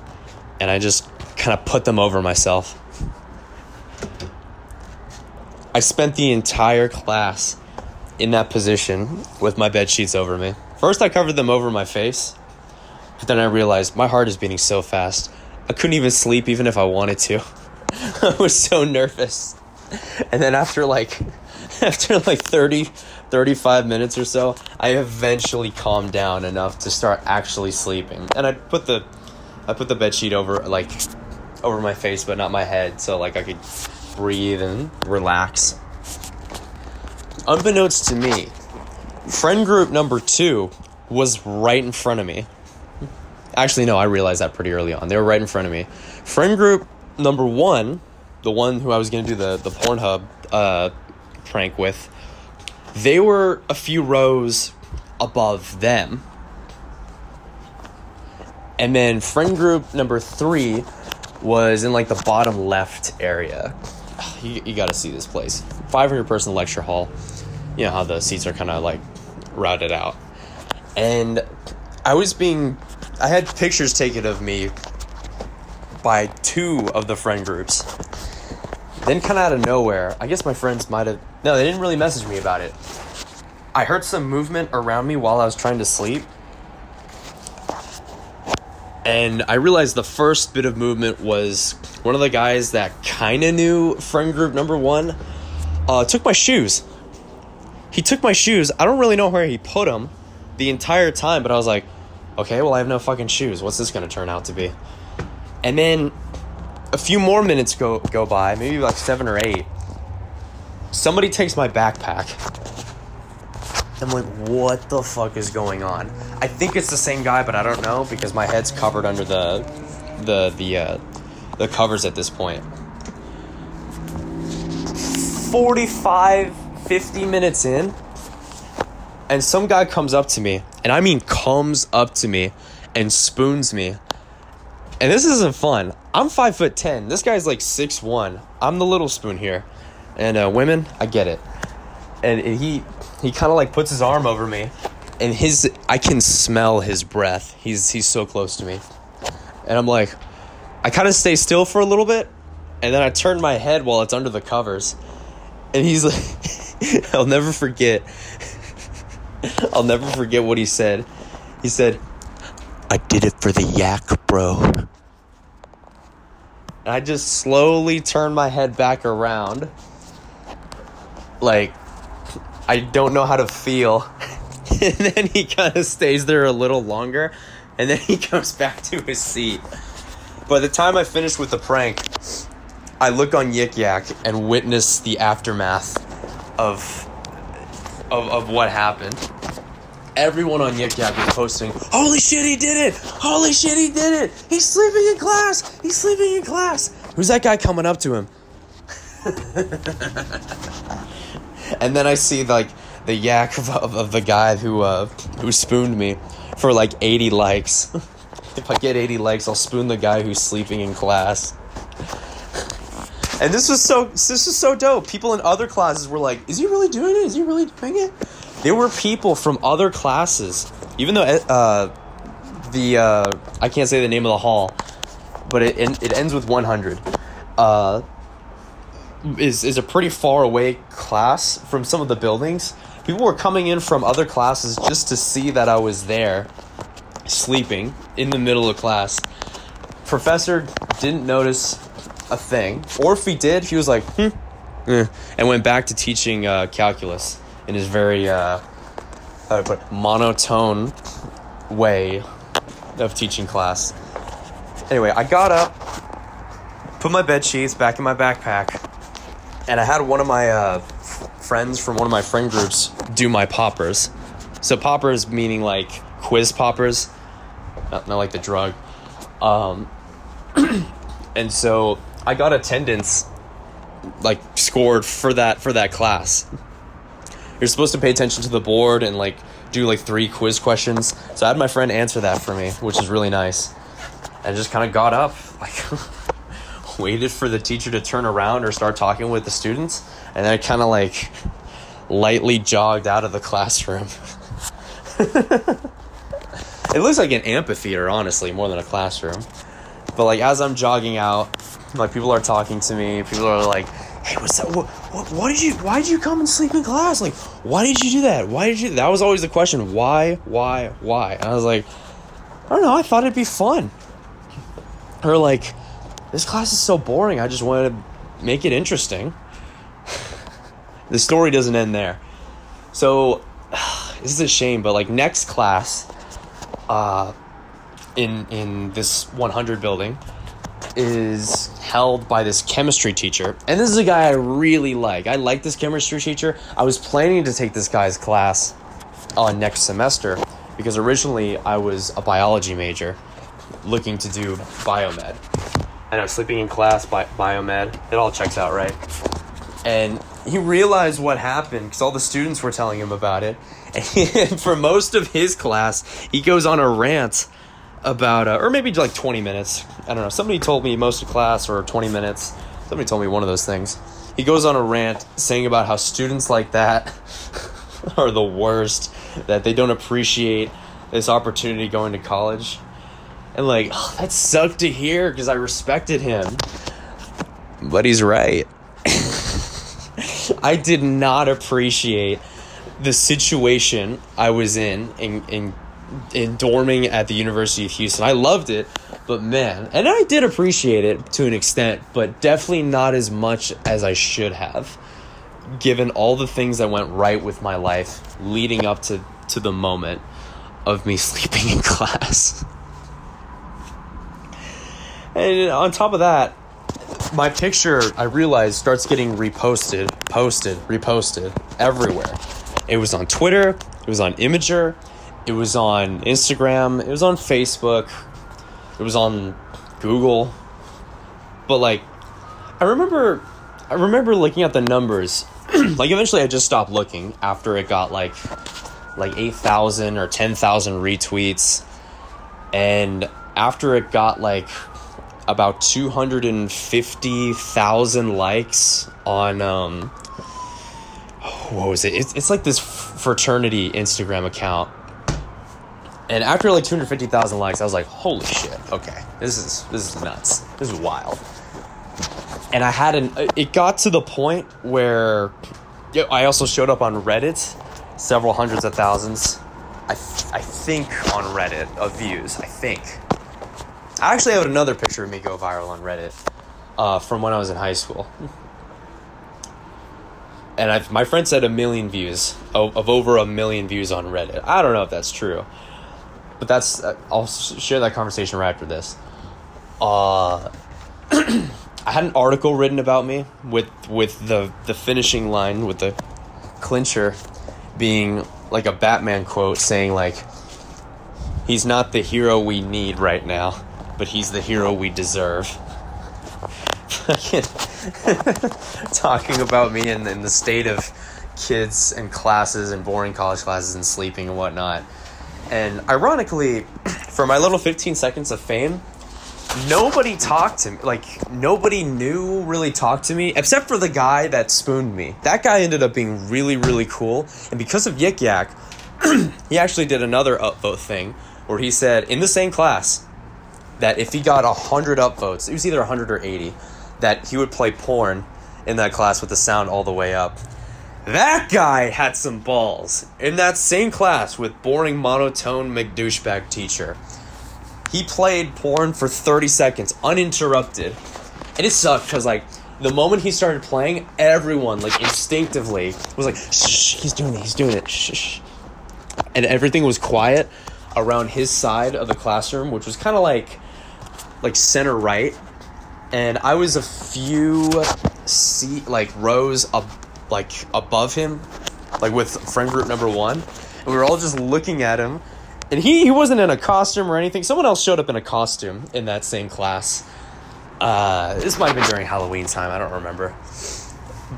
[0.60, 2.76] and I just kind of put them over myself.
[5.72, 7.56] I spent the entire class
[8.18, 10.54] in that position with my bed sheets over me.
[10.78, 12.34] First, I covered them over my face,
[13.18, 15.30] but then I realized my heart is beating so fast.
[15.68, 17.42] I couldn't even sleep even if I wanted to.
[18.22, 19.56] I was so nervous.
[20.32, 21.20] And then after like
[21.82, 22.88] after like 30
[23.30, 28.28] 35 minutes or so, I eventually calmed down enough to start actually sleeping.
[28.34, 29.04] And I put the
[29.66, 30.90] I put the bed sheet over like
[31.62, 33.58] over my face but not my head so like I could
[34.16, 35.78] breathe and relax.
[37.46, 38.48] Unbeknownst to me,
[39.28, 40.70] friend group number 2
[41.08, 42.46] was right in front of me.
[43.56, 45.08] Actually, no, I realized that pretty early on.
[45.08, 45.84] They were right in front of me.
[46.24, 46.86] Friend group
[47.18, 48.00] number one,
[48.42, 50.90] the one who I was going to do the, the Pornhub uh,
[51.46, 52.08] prank with,
[52.94, 54.72] they were a few rows
[55.20, 56.22] above them.
[58.78, 60.84] And then friend group number three
[61.42, 63.74] was in like the bottom left area.
[64.42, 65.60] You, you got to see this place.
[65.90, 67.10] 500 person lecture hall.
[67.76, 69.00] You know how the seats are kind of like
[69.52, 70.16] routed out.
[70.96, 71.44] And
[72.06, 72.78] I was being
[73.20, 74.70] I had pictures taken of me
[76.02, 77.84] by two of the friend groups.
[79.06, 81.18] Then, kind of out of nowhere, I guess my friends might have.
[81.42, 82.74] No, they didn't really message me about it.
[83.74, 86.22] I heard some movement around me while I was trying to sleep.
[89.04, 93.42] And I realized the first bit of movement was one of the guys that kind
[93.42, 95.16] of knew friend group number one
[95.88, 96.84] uh, took my shoes.
[97.90, 98.70] He took my shoes.
[98.78, 100.10] I don't really know where he put them
[100.58, 101.84] the entire time, but I was like,
[102.38, 103.62] okay, well, I have no fucking shoes.
[103.62, 104.72] What's this going to turn out to be?
[105.64, 106.12] And then
[106.92, 109.64] a few more minutes go, go by, maybe like seven or eight.
[110.90, 112.36] Somebody takes my backpack.
[114.02, 116.08] I'm like, what the fuck is going on?
[116.40, 119.24] I think it's the same guy, but I don't know because my head's covered under
[119.24, 119.58] the
[120.22, 120.98] the the uh,
[121.58, 122.64] the covers at this point.
[125.50, 126.54] 45
[126.86, 127.92] 50 minutes in
[129.28, 132.52] and some guy comes up to me and i mean comes up to me
[132.94, 133.96] and spoons me
[135.00, 135.92] and this isn't fun.
[136.12, 137.08] I'm five foot ten.
[137.08, 138.40] This guy's like six one.
[138.60, 139.64] I'm the little spoon here.
[140.16, 141.40] And uh, women i get it.
[142.22, 142.82] And he
[143.22, 144.70] he kind of like puts his arm over me.
[145.20, 147.56] And his i can smell his breath.
[147.60, 148.80] He's he's so close to me.
[149.66, 150.14] And i'm like
[150.84, 152.28] i kind of stay still for a little bit.
[152.82, 154.96] And then i turn my head while it's under the covers.
[155.72, 158.02] And he's like i'll never forget.
[159.72, 161.06] I'll never forget what he said.
[161.62, 161.98] He said,
[162.92, 164.72] I did it for the yak, bro.
[166.84, 169.70] I just slowly turn my head back around.
[171.40, 171.72] Like,
[172.66, 174.10] I don't know how to feel.
[174.82, 177.32] and then he kind of stays there a little longer.
[177.78, 179.60] And then he comes back to his seat.
[180.48, 182.02] By the time I finish with the prank,
[183.00, 185.96] I look on Yik Yak and witness the aftermath
[186.58, 187.06] of
[188.10, 189.14] of, of what happened.
[190.16, 192.98] Everyone on Yik Yak was posting, Holy shit, he did it!
[192.98, 194.46] Holy shit, he did it!
[194.48, 195.80] He's sleeping in class!
[195.80, 196.94] He's sleeping in class!
[197.16, 198.28] Who's that guy coming up to him?
[201.80, 202.68] and then I see like
[203.06, 205.06] the yak of, of, of the guy who uh,
[205.40, 206.16] who spooned me
[206.56, 207.94] for like 80 likes.
[208.56, 211.54] if I get 80 likes, I'll spoon the guy who's sleeping in class.
[213.40, 215.08] And this was so this was so dope.
[215.08, 217.26] People in other classes were like, "Is he really doing it?
[217.26, 218.12] Is he really doing it?"
[218.62, 221.94] There were people from other classes, even though uh,
[222.72, 224.74] the uh, I can't say the name of the hall,
[225.48, 227.00] but it it ends with 100.
[227.56, 228.02] Uh,
[229.38, 232.74] is is a pretty far away class from some of the buildings.
[233.04, 236.46] People were coming in from other classes just to see that I was there,
[237.26, 239.20] sleeping in the middle of class.
[240.04, 240.66] Professor
[241.00, 241.74] didn't notice
[242.30, 244.28] a thing, or if he did, he was like, hmm,
[244.86, 245.06] eh,
[245.38, 248.58] and went back to teaching uh, calculus in his very uh,
[249.48, 250.92] how do I put monotone
[251.70, 252.22] way
[252.98, 253.92] of teaching class.
[254.90, 258.88] Anyway, I got up, put my bed sheets back in my backpack,
[259.68, 263.28] and I had one of my uh, friends from one of my friend groups do
[263.28, 264.10] my poppers.
[264.60, 267.08] So poppers meaning like quiz poppers,
[267.90, 268.74] not, not like the drug.
[269.40, 269.88] Um,
[271.36, 273.26] and so I got attendance
[274.22, 276.46] like scored for that for that class.
[277.60, 279.36] You're supposed to pay attention to the board and like
[279.70, 281.14] do like three quiz questions.
[281.36, 283.74] So I had my friend answer that for me, which is really nice.
[284.44, 288.72] And just kind of got up, like waited for the teacher to turn around or
[288.72, 290.02] start talking with the students,
[290.34, 291.30] and then I kind of like
[292.08, 294.06] lightly jogged out of the classroom.
[295.18, 299.42] it looks like an amphitheater, honestly, more than a classroom.
[300.16, 301.56] But like as I'm jogging out,
[301.94, 303.22] like people are talking to me.
[303.22, 303.86] People are like,
[304.30, 304.68] "Hey, what's that?
[304.68, 305.74] What, what, what did you?
[305.74, 307.20] Why did you come and sleep in class?
[307.20, 308.46] Like, why did you do that?
[308.46, 309.92] Why did you?" That was always the question.
[309.92, 310.36] Why?
[310.44, 310.88] Why?
[311.00, 311.34] Why?
[311.34, 311.84] And I was like,
[312.66, 312.96] I don't know.
[312.96, 313.90] I thought it'd be fun.
[315.24, 315.74] Or like,
[316.30, 317.40] this class is so boring.
[317.40, 319.34] I just wanted to make it interesting.
[321.10, 322.20] the story doesn't end there.
[322.92, 323.42] So
[324.22, 326.06] this is a shame, but like next class,
[326.88, 327.32] uh,
[328.14, 330.16] in in this 100 building
[330.96, 333.56] is held by this chemistry teacher.
[333.68, 335.26] And this is a guy I really like.
[335.26, 336.58] I like this chemistry teacher.
[336.76, 338.74] I was planning to take this guy's class
[339.36, 340.38] uh, next semester
[340.76, 343.16] because originally I was a biology major
[343.84, 345.36] looking to do biomed.
[346.10, 347.94] And I was sleeping in class by biomed.
[348.12, 348.94] It all checks out, right?
[349.84, 353.56] And he realized what happened because all the students were telling him about it.
[354.36, 357.48] And for most of his class, he goes on a rant
[358.02, 359.84] about, uh, or maybe like 20 minutes.
[360.02, 360.28] I don't know.
[360.28, 362.54] Somebody told me most of class or 20 minutes.
[362.88, 363.98] Somebody told me one of those things.
[364.36, 367.12] He goes on a rant saying about how students like that
[368.16, 369.14] are the worst,
[369.46, 370.70] that they don't appreciate
[371.10, 372.78] this opportunity going to college.
[373.54, 376.56] And like, oh, that sucked to hear because I respected him.
[377.82, 378.66] But he's right.
[380.62, 382.38] I did not appreciate
[383.02, 385.74] the situation I was in in, in
[386.34, 388.24] in dorming at the University of Houston.
[388.24, 388.86] I loved it,
[389.26, 393.72] but man, and I did appreciate it to an extent, but definitely not as much
[393.86, 394.98] as I should have,
[395.78, 399.72] given all the things that went right with my life leading up to, to the
[399.72, 400.20] moment
[400.86, 402.64] of me sleeping in class.
[405.34, 406.54] And on top of that,
[407.32, 412.34] my picture, I realized, starts getting reposted, posted, reposted everywhere.
[412.88, 414.96] It was on Twitter, it was on Imgur,
[415.50, 418.08] it was on Instagram, it was on Facebook,
[419.00, 419.56] it was on
[419.98, 420.54] Google.
[421.66, 422.02] But like
[422.78, 423.42] I remember
[423.90, 425.44] I remember looking at the numbers.
[425.74, 428.32] like eventually I just stopped looking after it got like
[429.16, 431.84] like 8,000 or 10,000 retweets
[432.72, 434.68] and after it got like
[435.48, 440.12] about 250,000 likes on um
[441.70, 442.14] what was it?
[442.14, 444.90] It's, it's like this fraternity Instagram account
[446.30, 450.22] and after like 250,000 likes, I was like, holy shit, okay, this is, this is
[450.22, 450.60] nuts.
[450.78, 451.40] This is wild.
[452.72, 455.50] And I had an, it got to the point where
[456.30, 457.58] I also showed up on Reddit,
[458.16, 459.58] several hundreds of thousands,
[460.06, 463.02] I, th- I think on Reddit of views, I think.
[464.22, 466.32] I actually have another picture of me go viral on Reddit
[466.96, 468.30] uh, from when I was in high school.
[470.78, 474.26] And I've, my friend said a million views, of, of over a million views on
[474.26, 474.62] Reddit.
[474.62, 475.64] I don't know if that's true
[476.60, 479.16] but that's uh, I'll share that conversation right after this.
[480.00, 480.70] Uh,
[481.32, 486.12] I had an article written about me with with the the finishing line with the
[486.80, 487.34] clincher
[487.98, 490.36] being like a Batman quote saying like
[491.66, 493.82] he's not the hero we need right now,
[494.18, 495.66] but he's the hero we deserve.
[499.12, 501.10] Talking about me and, and the state of
[501.56, 505.02] kids and classes and boring college classes and sleeping and whatnot.
[505.70, 506.80] And ironically,
[507.30, 509.00] for my little 15 seconds of fame,
[509.88, 510.98] nobody talked to me.
[511.02, 515.36] Like, nobody knew really talked to me, except for the guy that spooned me.
[515.42, 517.46] That guy ended up being really, really cool.
[517.70, 518.70] And because of Yik Yak,
[519.68, 521.34] he actually did another upvote thing
[521.66, 523.24] where he said in the same class
[524.00, 526.74] that if he got 100 upvotes, it was either 100 or 80,
[527.20, 528.44] that he would play porn
[528.86, 530.58] in that class with the sound all the way up.
[531.26, 533.26] That guy had some balls.
[533.38, 537.16] In that same class with boring monotone McDouchebag teacher.
[538.10, 541.14] He played porn for 30 seconds, uninterrupted.
[541.76, 542.64] And it sucked because, like,
[543.00, 547.74] the moment he started playing, everyone, like, instinctively was like, shh, he's doing it, he's
[547.74, 548.60] doing it, shh, shh.
[549.54, 550.68] And everything was quiet
[551.16, 553.78] around his side of the classroom, which was kind of like,
[554.62, 555.56] like center right.
[556.32, 557.90] And I was a few
[558.46, 560.06] seat, like, rows up
[560.50, 561.60] like above him,
[562.20, 565.40] like with friend group number one, and we were all just looking at him.
[565.90, 567.62] And he, he wasn't in a costume or anything.
[567.64, 570.28] Someone else showed up in a costume in that same class.
[571.00, 572.90] Uh, this might have been during Halloween time.
[572.90, 573.54] I don't remember.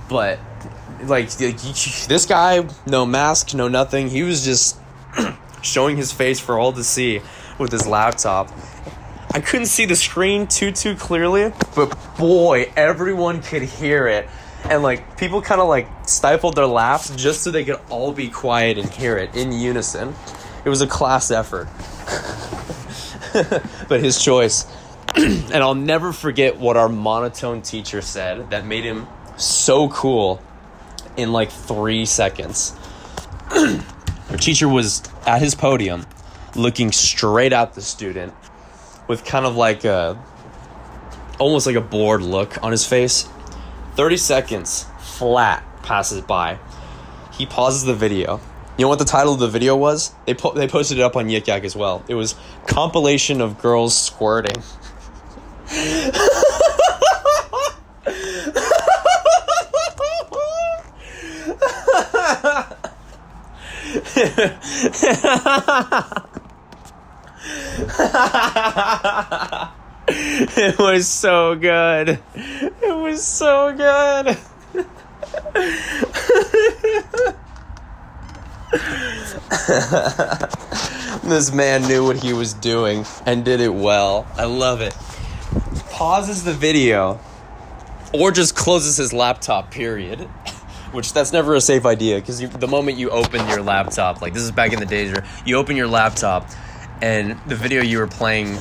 [0.09, 0.39] But
[1.05, 4.11] like this guy, no mask, no nothing.
[4.11, 4.79] He was just
[5.63, 7.21] showing his face for all to see
[7.59, 8.51] with his laptop.
[9.35, 14.29] I couldn't see the screen too too clearly, but boy, everyone could hear it
[14.71, 18.29] and like people kind of like stifled their laughs just so they could all be
[18.29, 20.15] quiet and hear it in unison.
[20.65, 21.69] It was a class effort.
[23.89, 24.67] but his choice.
[25.17, 30.41] and I'll never forget what our monotone teacher said that made him so cool
[31.17, 32.75] in like three seconds.
[33.51, 36.07] our teacher was at his podium
[36.55, 38.33] looking straight at the student
[39.09, 40.23] with kind of like a
[41.39, 43.29] almost like a bored look on his face
[43.95, 46.59] 30 seconds flat passes by.
[47.33, 48.41] He pauses the video.
[48.79, 50.13] You know what the title of the video was?
[50.27, 52.03] They po- they posted it up on Yik Yak as well.
[52.09, 52.35] It was
[52.67, 54.63] compilation of girls squirting.
[70.09, 72.19] it was so good.
[72.35, 74.37] It was so good.
[81.23, 84.27] this man knew what he was doing and did it well.
[84.37, 84.95] I love it.
[85.91, 87.21] Pauses the video
[88.13, 90.21] or just closes his laptop, period.
[90.93, 94.43] Which that's never a safe idea because the moment you open your laptop, like this
[94.43, 96.49] is back in the days where you open your laptop
[97.01, 98.59] and the video you were playing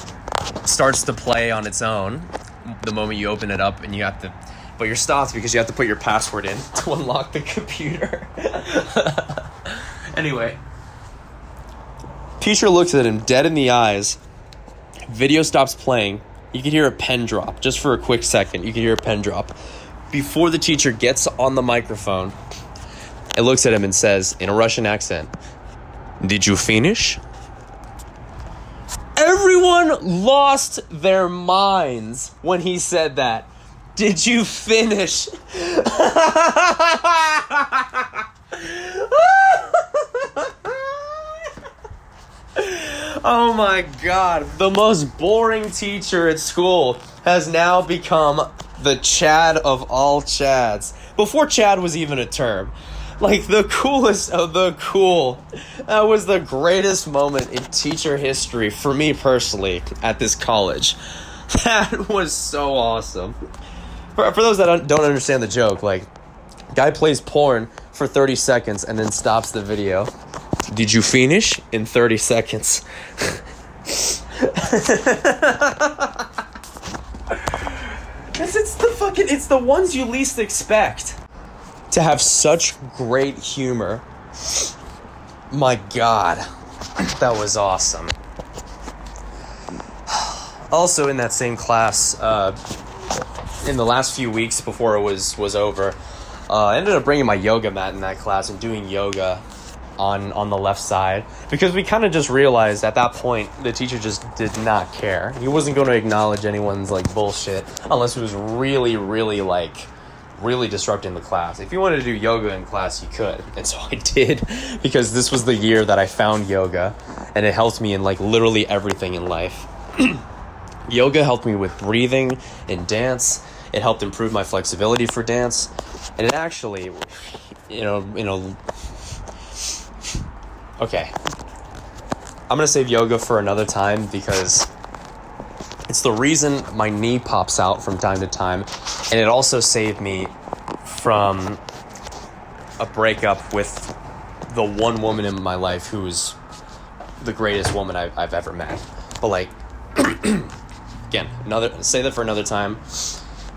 [0.72, 2.22] starts to play on its own
[2.84, 4.34] the moment you open it up and you have to
[4.78, 8.28] but you're stopped because you have to put your password in to unlock the computer.
[10.18, 10.58] Anyway.
[12.42, 14.18] Teacher looks at him dead in the eyes.
[15.10, 16.22] Video stops playing.
[16.52, 17.62] You can hear a pen drop.
[17.62, 19.56] Just for a quick second you can hear a pen drop.
[20.12, 22.34] Before the teacher gets on the microphone
[23.38, 25.30] it looks at him and says in a russian accent
[26.26, 27.18] did you finish
[29.42, 33.48] Everyone lost their minds when he said that.
[33.96, 35.30] Did you finish?
[43.24, 44.46] oh my god.
[44.60, 48.48] The most boring teacher at school has now become
[48.84, 50.94] the Chad of all Chads.
[51.16, 52.72] Before Chad was even a term
[53.22, 55.44] like the coolest of the cool.
[55.86, 60.96] That was the greatest moment in teacher history for me personally at this college.
[61.66, 63.34] That was so awesome.
[64.16, 66.06] For, for those that don't understand the joke, like,
[66.76, 70.08] guy plays porn for 30 seconds and then stops the video.
[70.74, 72.86] Did you finish in 30 seconds?
[78.32, 81.16] Because it's the fucking it's the ones you least expect
[81.92, 84.02] to have such great humor.
[85.52, 86.38] My God,
[87.20, 88.10] that was awesome.
[90.72, 92.56] Also, in that same class, uh,
[93.68, 95.94] in the last few weeks before it was was over,
[96.50, 99.42] uh, I ended up bringing my yoga mat in that class and doing yoga
[100.00, 103.72] on on the left side because we kind of just realized at that point the
[103.72, 105.34] teacher just did not care.
[105.40, 109.76] He wasn't going to acknowledge anyone's like bullshit unless it was really really like
[110.42, 111.60] really disrupting the class.
[111.60, 113.44] If you wanted to do yoga in class, you could.
[113.56, 114.42] And so I did
[114.82, 116.96] because this was the year that I found yoga
[117.36, 119.68] and it helped me in like literally everything in life.
[120.90, 122.38] yoga helped me with breathing
[122.68, 123.46] and dance.
[123.74, 125.70] It helped improve my flexibility for dance.
[126.18, 126.92] And it actually,
[127.70, 128.56] you know, you know,
[130.80, 131.12] okay.
[132.50, 134.68] I'm gonna save yoga for another time because
[135.92, 138.62] it's the reason my knee pops out from time to time,
[139.12, 140.26] and it also saved me
[140.86, 141.60] from
[142.80, 143.76] a breakup with
[144.56, 146.34] the one woman in my life who's
[147.26, 148.82] the greatest woman I've, I've ever met.
[149.20, 149.50] But like,
[151.10, 152.78] again, another say that for another time.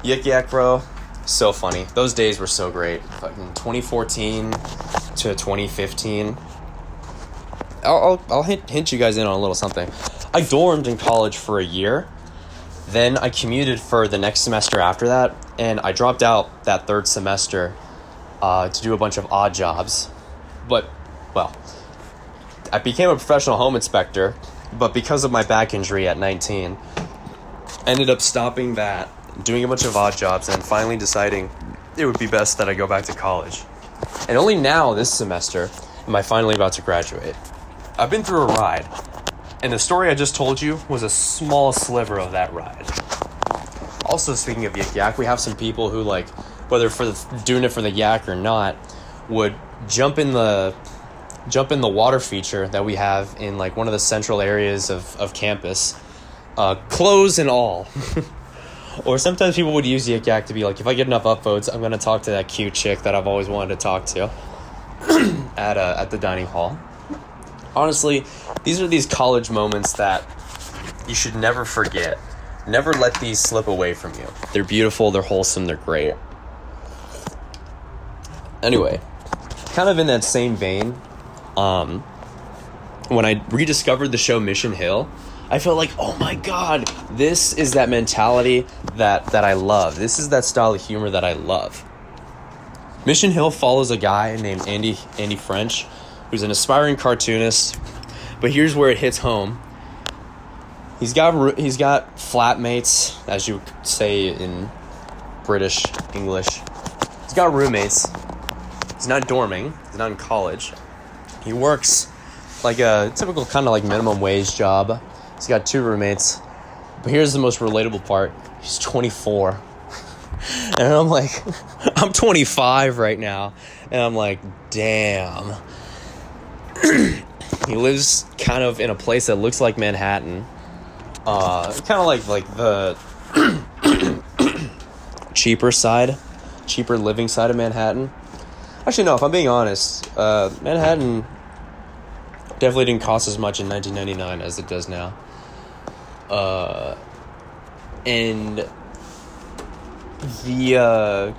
[0.02, 0.82] Yik Yak Bro,
[1.26, 1.86] so funny.
[1.94, 3.00] Those days were so great.
[3.04, 6.36] Fucking 2014 to 2015.
[7.84, 9.88] I'll, I'll, I'll hint, hint you guys in on a little something.
[10.34, 12.08] I dormed in college for a year.
[12.88, 17.08] Then I commuted for the next semester after that, and I dropped out that third
[17.08, 17.74] semester
[18.42, 20.10] uh, to do a bunch of odd jobs.
[20.68, 20.88] But,
[21.34, 21.56] well,
[22.72, 24.34] I became a professional home inspector,
[24.78, 26.76] but because of my back injury at 19,
[27.86, 29.08] ended up stopping that,
[29.44, 31.50] doing a bunch of odd jobs, and finally deciding
[31.96, 33.62] it would be best that I go back to college.
[34.28, 35.70] And only now, this semester,
[36.06, 37.36] am I finally about to graduate.
[37.98, 38.86] I've been through a ride,
[39.64, 42.86] and the story I just told you was a small sliver of that ride.
[44.04, 46.28] Also, speaking of Yik Yak, we have some people who, like,
[46.68, 48.76] whether for the, doing it for the yak or not,
[49.30, 49.54] would
[49.88, 50.74] jump in the
[51.48, 54.90] jump in the water feature that we have in like one of the central areas
[54.90, 55.98] of, of campus,
[56.58, 57.86] uh, clothes and all.
[59.06, 61.72] or sometimes people would use Yik Yak to be like, if I get enough upvotes,
[61.72, 64.30] I'm gonna talk to that cute chick that I've always wanted to talk to
[65.56, 66.78] at uh, at the dining hall.
[67.74, 68.24] Honestly,
[68.64, 70.24] these are these college moments that
[71.06, 72.18] you should never forget.
[72.66, 74.26] Never let these slip away from you.
[74.52, 76.14] They're beautiful, they're wholesome, they're great.
[78.62, 79.00] Anyway,
[79.74, 80.94] kind of in that same vein,
[81.56, 82.00] um,
[83.08, 85.10] when I rediscovered the show Mission Hill,
[85.50, 89.96] I felt like, oh my god, this is that mentality that that I love.
[89.96, 91.84] This is that style of humor that I love.
[93.04, 95.84] Mission Hill follows a guy named Andy Andy French,
[96.30, 97.78] who's an aspiring cartoonist.
[98.44, 99.58] But here's where it hits home.
[101.00, 104.68] He's got he's got flatmates, as you say in
[105.46, 105.82] British
[106.12, 106.60] English.
[107.22, 108.06] He's got roommates.
[108.96, 109.72] He's not dorming.
[109.86, 110.74] He's not in college.
[111.42, 112.12] He works
[112.62, 115.00] like a typical kind of like minimum wage job.
[115.36, 116.38] He's got two roommates.
[117.02, 118.30] But here's the most relatable part.
[118.60, 119.58] He's 24.
[120.78, 121.30] and I'm like,
[121.96, 123.54] I'm 25 right now.
[123.90, 125.54] And I'm like, damn.
[127.68, 130.44] he lives kind of in a place that looks like Manhattan.
[131.26, 132.96] Uh, kind of like like the
[135.34, 136.16] cheaper side,
[136.66, 138.12] cheaper living side of Manhattan.
[138.86, 139.14] Actually, no.
[139.14, 141.24] If I'm being honest, uh, Manhattan
[142.58, 145.14] definitely didn't cost as much in 1999 as it does now.
[146.28, 146.96] Uh,
[148.06, 148.68] and
[150.44, 151.32] the uh,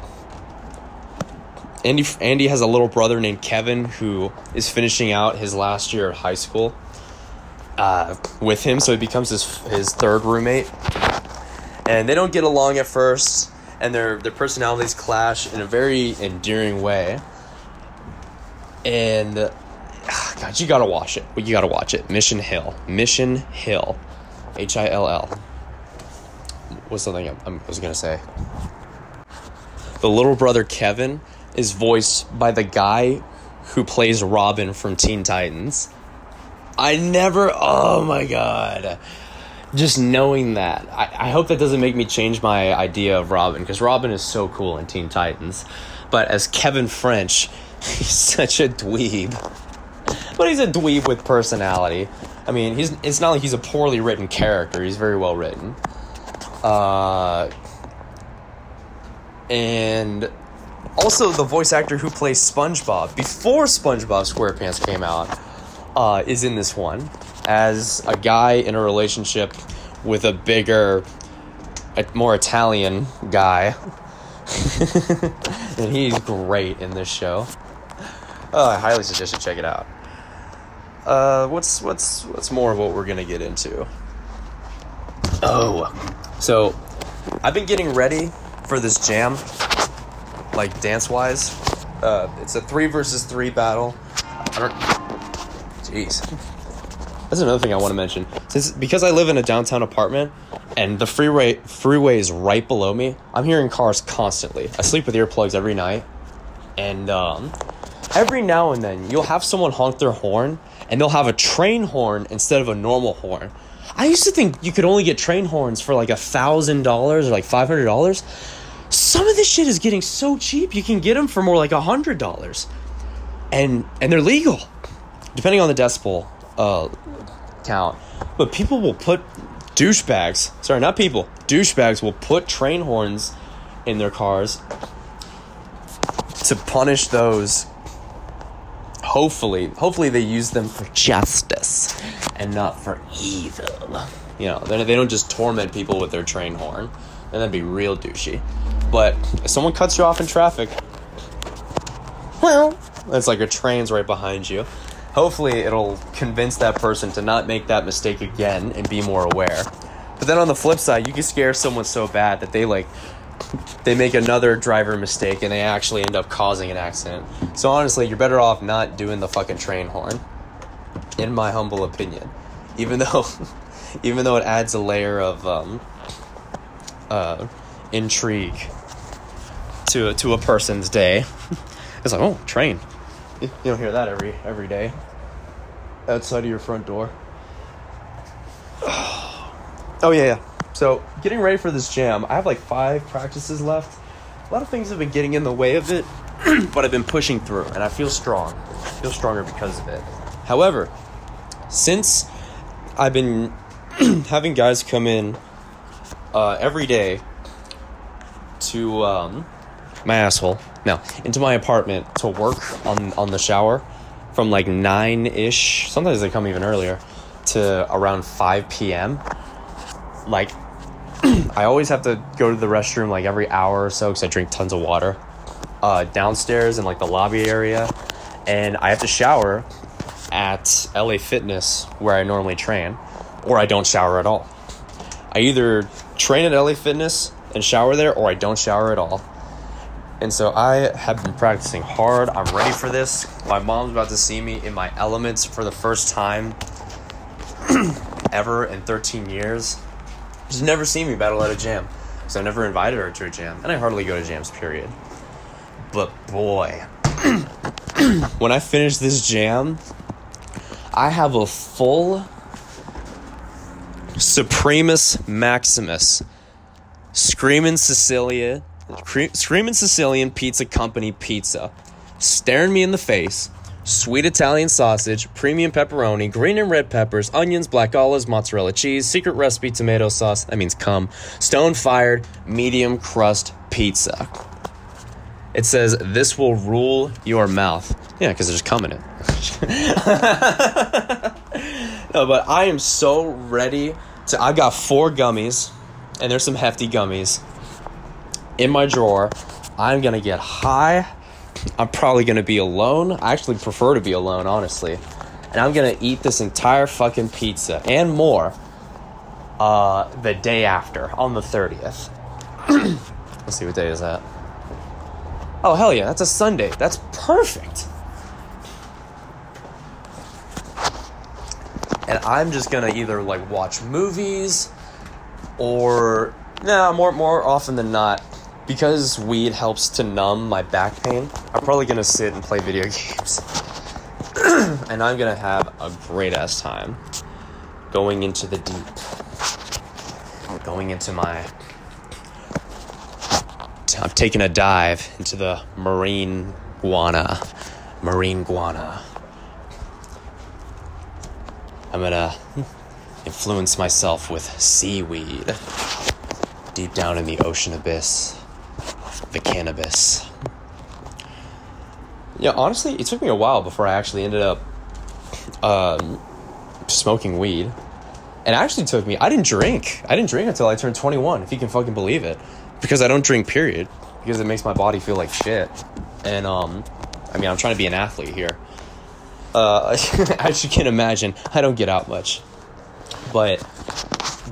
[1.86, 6.10] Andy Andy has a little brother named Kevin who is finishing out his last year
[6.10, 6.76] of high school
[7.78, 10.70] uh, with him, so he becomes his his third roommate.
[11.88, 16.16] And they don't get along at first, and their their personalities clash in a very
[16.20, 17.22] endearing way
[18.86, 19.38] and
[20.08, 21.26] ah, God, you gotta watch it.
[21.36, 22.10] You gotta watch it.
[22.10, 22.76] Mission Hill.
[22.88, 23.98] Mission Hill.
[24.56, 25.40] H I L L.
[26.90, 28.20] Was something I, I was gonna say.
[30.02, 31.20] The little brother Kevin
[31.58, 33.22] is voiced by the guy
[33.74, 35.90] who plays Robin from Teen Titans.
[36.78, 37.52] I never.
[37.54, 39.00] Oh my god.
[39.74, 43.62] Just knowing that, I, I hope that doesn't make me change my idea of Robin
[43.62, 45.66] because Robin is so cool in Teen Titans.
[46.12, 47.50] But as Kevin French,
[47.82, 49.32] he's such a dweeb.
[50.38, 52.08] But he's a dweeb with personality.
[52.48, 54.84] I mean, he's it's not like he's a poorly written character.
[54.84, 55.76] He's very well written.
[56.64, 57.50] Uh,
[59.50, 60.30] and
[60.98, 65.40] also the voice actor who plays SpongeBob before SpongeBob SquarePants came out
[65.96, 67.10] uh, is in this one
[67.48, 69.54] as a guy in a relationship
[70.04, 71.04] with a bigger,
[71.98, 73.76] a more Italian guy.
[75.78, 77.48] and he's great in this show.
[78.54, 79.88] Oh, I highly suggest you check it out.
[81.06, 83.88] Uh, what's what's what's more of what we're gonna get into?
[85.44, 85.94] Oh,
[86.40, 86.76] so
[87.44, 88.32] I've been getting ready
[88.68, 89.36] for this jam,
[90.56, 91.54] like dance wise.
[92.02, 93.96] Uh, it's a three versus three battle.
[94.16, 94.74] I don't.
[95.84, 96.22] Jeez.
[97.30, 98.26] That's another thing I want to mention.
[98.50, 100.32] Since because I live in a downtown apartment
[100.78, 104.70] and the freeway freeway is right below me, I'm hearing cars constantly.
[104.78, 106.04] I sleep with earplugs every night,
[106.78, 107.52] and um,
[108.16, 111.84] every now and then you'll have someone honk their horn and they'll have a train
[111.84, 113.52] horn instead of a normal horn.
[113.96, 117.28] I used to think you could only get train horns for like a thousand dollars
[117.28, 118.24] or like five hundred dollars.
[118.96, 121.74] Some of this shit is getting so cheap you can get them for more like
[121.74, 122.66] a hundred dollars,
[123.52, 124.58] and and they're legal,
[125.36, 126.28] depending on the decibel
[126.58, 126.88] uh,
[127.66, 127.98] count.
[128.38, 129.20] But people will put
[129.76, 133.34] douchebags, sorry, not people, douchebags will put train horns
[133.86, 134.62] in their cars
[136.46, 137.66] to punish those.
[139.04, 142.02] Hopefully, hopefully they use them for justice
[142.38, 144.08] and not for evil.
[144.40, 146.90] You know, they don't just torment people with their train horn.
[147.32, 148.42] Then that'd be real douchey.
[148.92, 150.70] But if someone cuts you off in traffic,
[152.42, 152.78] well,
[153.08, 154.66] it's like a train's right behind you.
[155.14, 159.64] Hopefully, it'll convince that person to not make that mistake again and be more aware.
[160.20, 162.88] But then on the flip side, you can scare someone so bad that they like
[163.84, 167.26] they make another driver mistake and they actually end up causing an accident.
[167.54, 170.20] So honestly, you're better off not doing the fucking train horn,
[171.18, 172.30] in my humble opinion.
[172.78, 173.26] Even though,
[174.04, 175.82] even though it adds a layer of um,
[177.10, 177.48] uh,
[177.96, 178.56] intrigue
[179.88, 181.26] to to a person's day.
[182.04, 182.80] It's like, oh, train.
[183.42, 184.94] You don't hear that every every day.
[186.08, 187.10] Outside of your front door.
[190.04, 190.40] Oh yeah, yeah.
[190.74, 193.98] So getting ready for this jam, I have like five practices left.
[194.48, 196.06] A lot of things have been getting in the way of it,
[196.76, 198.54] but I've been pushing through, and I feel strong.
[198.54, 200.02] I feel stronger because of it.
[200.44, 200.92] However,
[201.70, 202.26] since
[203.00, 203.52] I've been
[204.28, 205.38] having guys come in
[206.36, 207.22] uh, every day
[208.62, 209.46] to um,
[210.06, 213.82] my asshole, no, into my apartment to work on on the shower
[214.34, 215.90] from like nine ish.
[215.90, 217.00] Sometimes they come even earlier
[217.48, 219.20] to around five p.m.
[220.28, 220.52] Like,
[221.24, 224.28] I always have to go to the restroom like every hour or so because I
[224.28, 225.18] drink tons of water.
[225.82, 227.90] Uh, downstairs in like the lobby area,
[228.48, 229.64] and I have to shower
[230.32, 232.98] at LA Fitness where I normally train,
[233.44, 234.50] or I don't shower at all.
[235.32, 235.88] I either
[236.18, 239.22] train at LA Fitness and shower there, or I don't shower at all.
[240.22, 242.30] And so I have been practicing hard.
[242.30, 243.26] I'm ready for this.
[243.48, 246.54] My mom's about to see me in my elements for the first time
[248.32, 249.82] ever in 13 years.
[250.50, 251.88] She's never seen me battle at a jam.
[252.28, 253.60] So I never invited her to a jam.
[253.64, 254.90] And I hardly go to jams, period.
[255.92, 256.86] But boy,
[258.38, 259.78] when I finish this jam,
[260.94, 262.26] I have a full
[264.16, 266.24] Supremus Maximus
[267.16, 268.62] Screaming Sicilia
[269.34, 271.72] Screaming Sicilian Pizza Company pizza.
[272.20, 273.50] Staring me in the face.
[273.86, 279.32] Sweet Italian sausage, premium pepperoni, green and red peppers, onions, black olives, mozzarella cheese, secret
[279.34, 281.10] recipe tomato sauce, that means cum,
[281.40, 284.28] stone fired, medium crust pizza.
[285.54, 287.96] It says, This will rule your mouth.
[288.20, 289.02] Yeah, because there's cum in it.
[292.14, 293.96] no, but I am so ready
[294.28, 294.42] to.
[294.42, 295.72] I've got four gummies,
[296.22, 297.42] and there's some hefty gummies
[298.58, 299.30] in my drawer.
[299.78, 301.08] I'm gonna get high.
[301.78, 303.14] I'm probably gonna be alone.
[303.14, 304.98] I actually prefer to be alone, honestly.
[305.52, 308.54] And I'm gonna eat this entire fucking pizza and more
[309.60, 312.10] uh, the day after, on the 30th.
[313.40, 314.22] Let's see what day is that.
[315.64, 316.72] Oh, hell yeah, that's a Sunday.
[316.78, 317.88] That's perfect.
[322.08, 324.70] And I'm just gonna either like watch movies
[325.58, 326.34] or,
[326.64, 328.22] nah, more, more often than not,
[328.68, 332.84] because weed helps to numb my back pain, I'm probably gonna sit and play video
[332.84, 333.42] games.
[334.90, 336.98] and I'm gonna have a great ass time
[337.92, 338.86] going into the deep.
[340.66, 341.48] Going into my.
[344.02, 347.40] I'm taking a dive into the marine guana.
[348.02, 349.02] Marine guana.
[351.94, 352.62] I'm gonna hmm,
[353.26, 355.54] influence myself with seaweed
[356.74, 358.40] deep down in the ocean abyss
[359.32, 360.30] the cannabis.
[362.40, 364.62] Yeah, honestly, it took me a while before I actually ended up
[365.64, 366.20] um,
[366.88, 367.72] smoking weed.
[368.46, 369.18] And actually took me.
[369.18, 370.04] I didn't drink.
[370.08, 372.38] I didn't drink until I turned 21, if you can fucking believe it.
[372.80, 373.88] Because I don't drink, period.
[374.22, 375.70] Because it makes my body feel like shit.
[376.24, 376.84] And, um,
[377.34, 378.58] I mean, I'm trying to be an athlete here.
[379.56, 379.98] Uh,
[380.40, 382.42] as you can imagine, I don't get out much.
[383.36, 383.62] But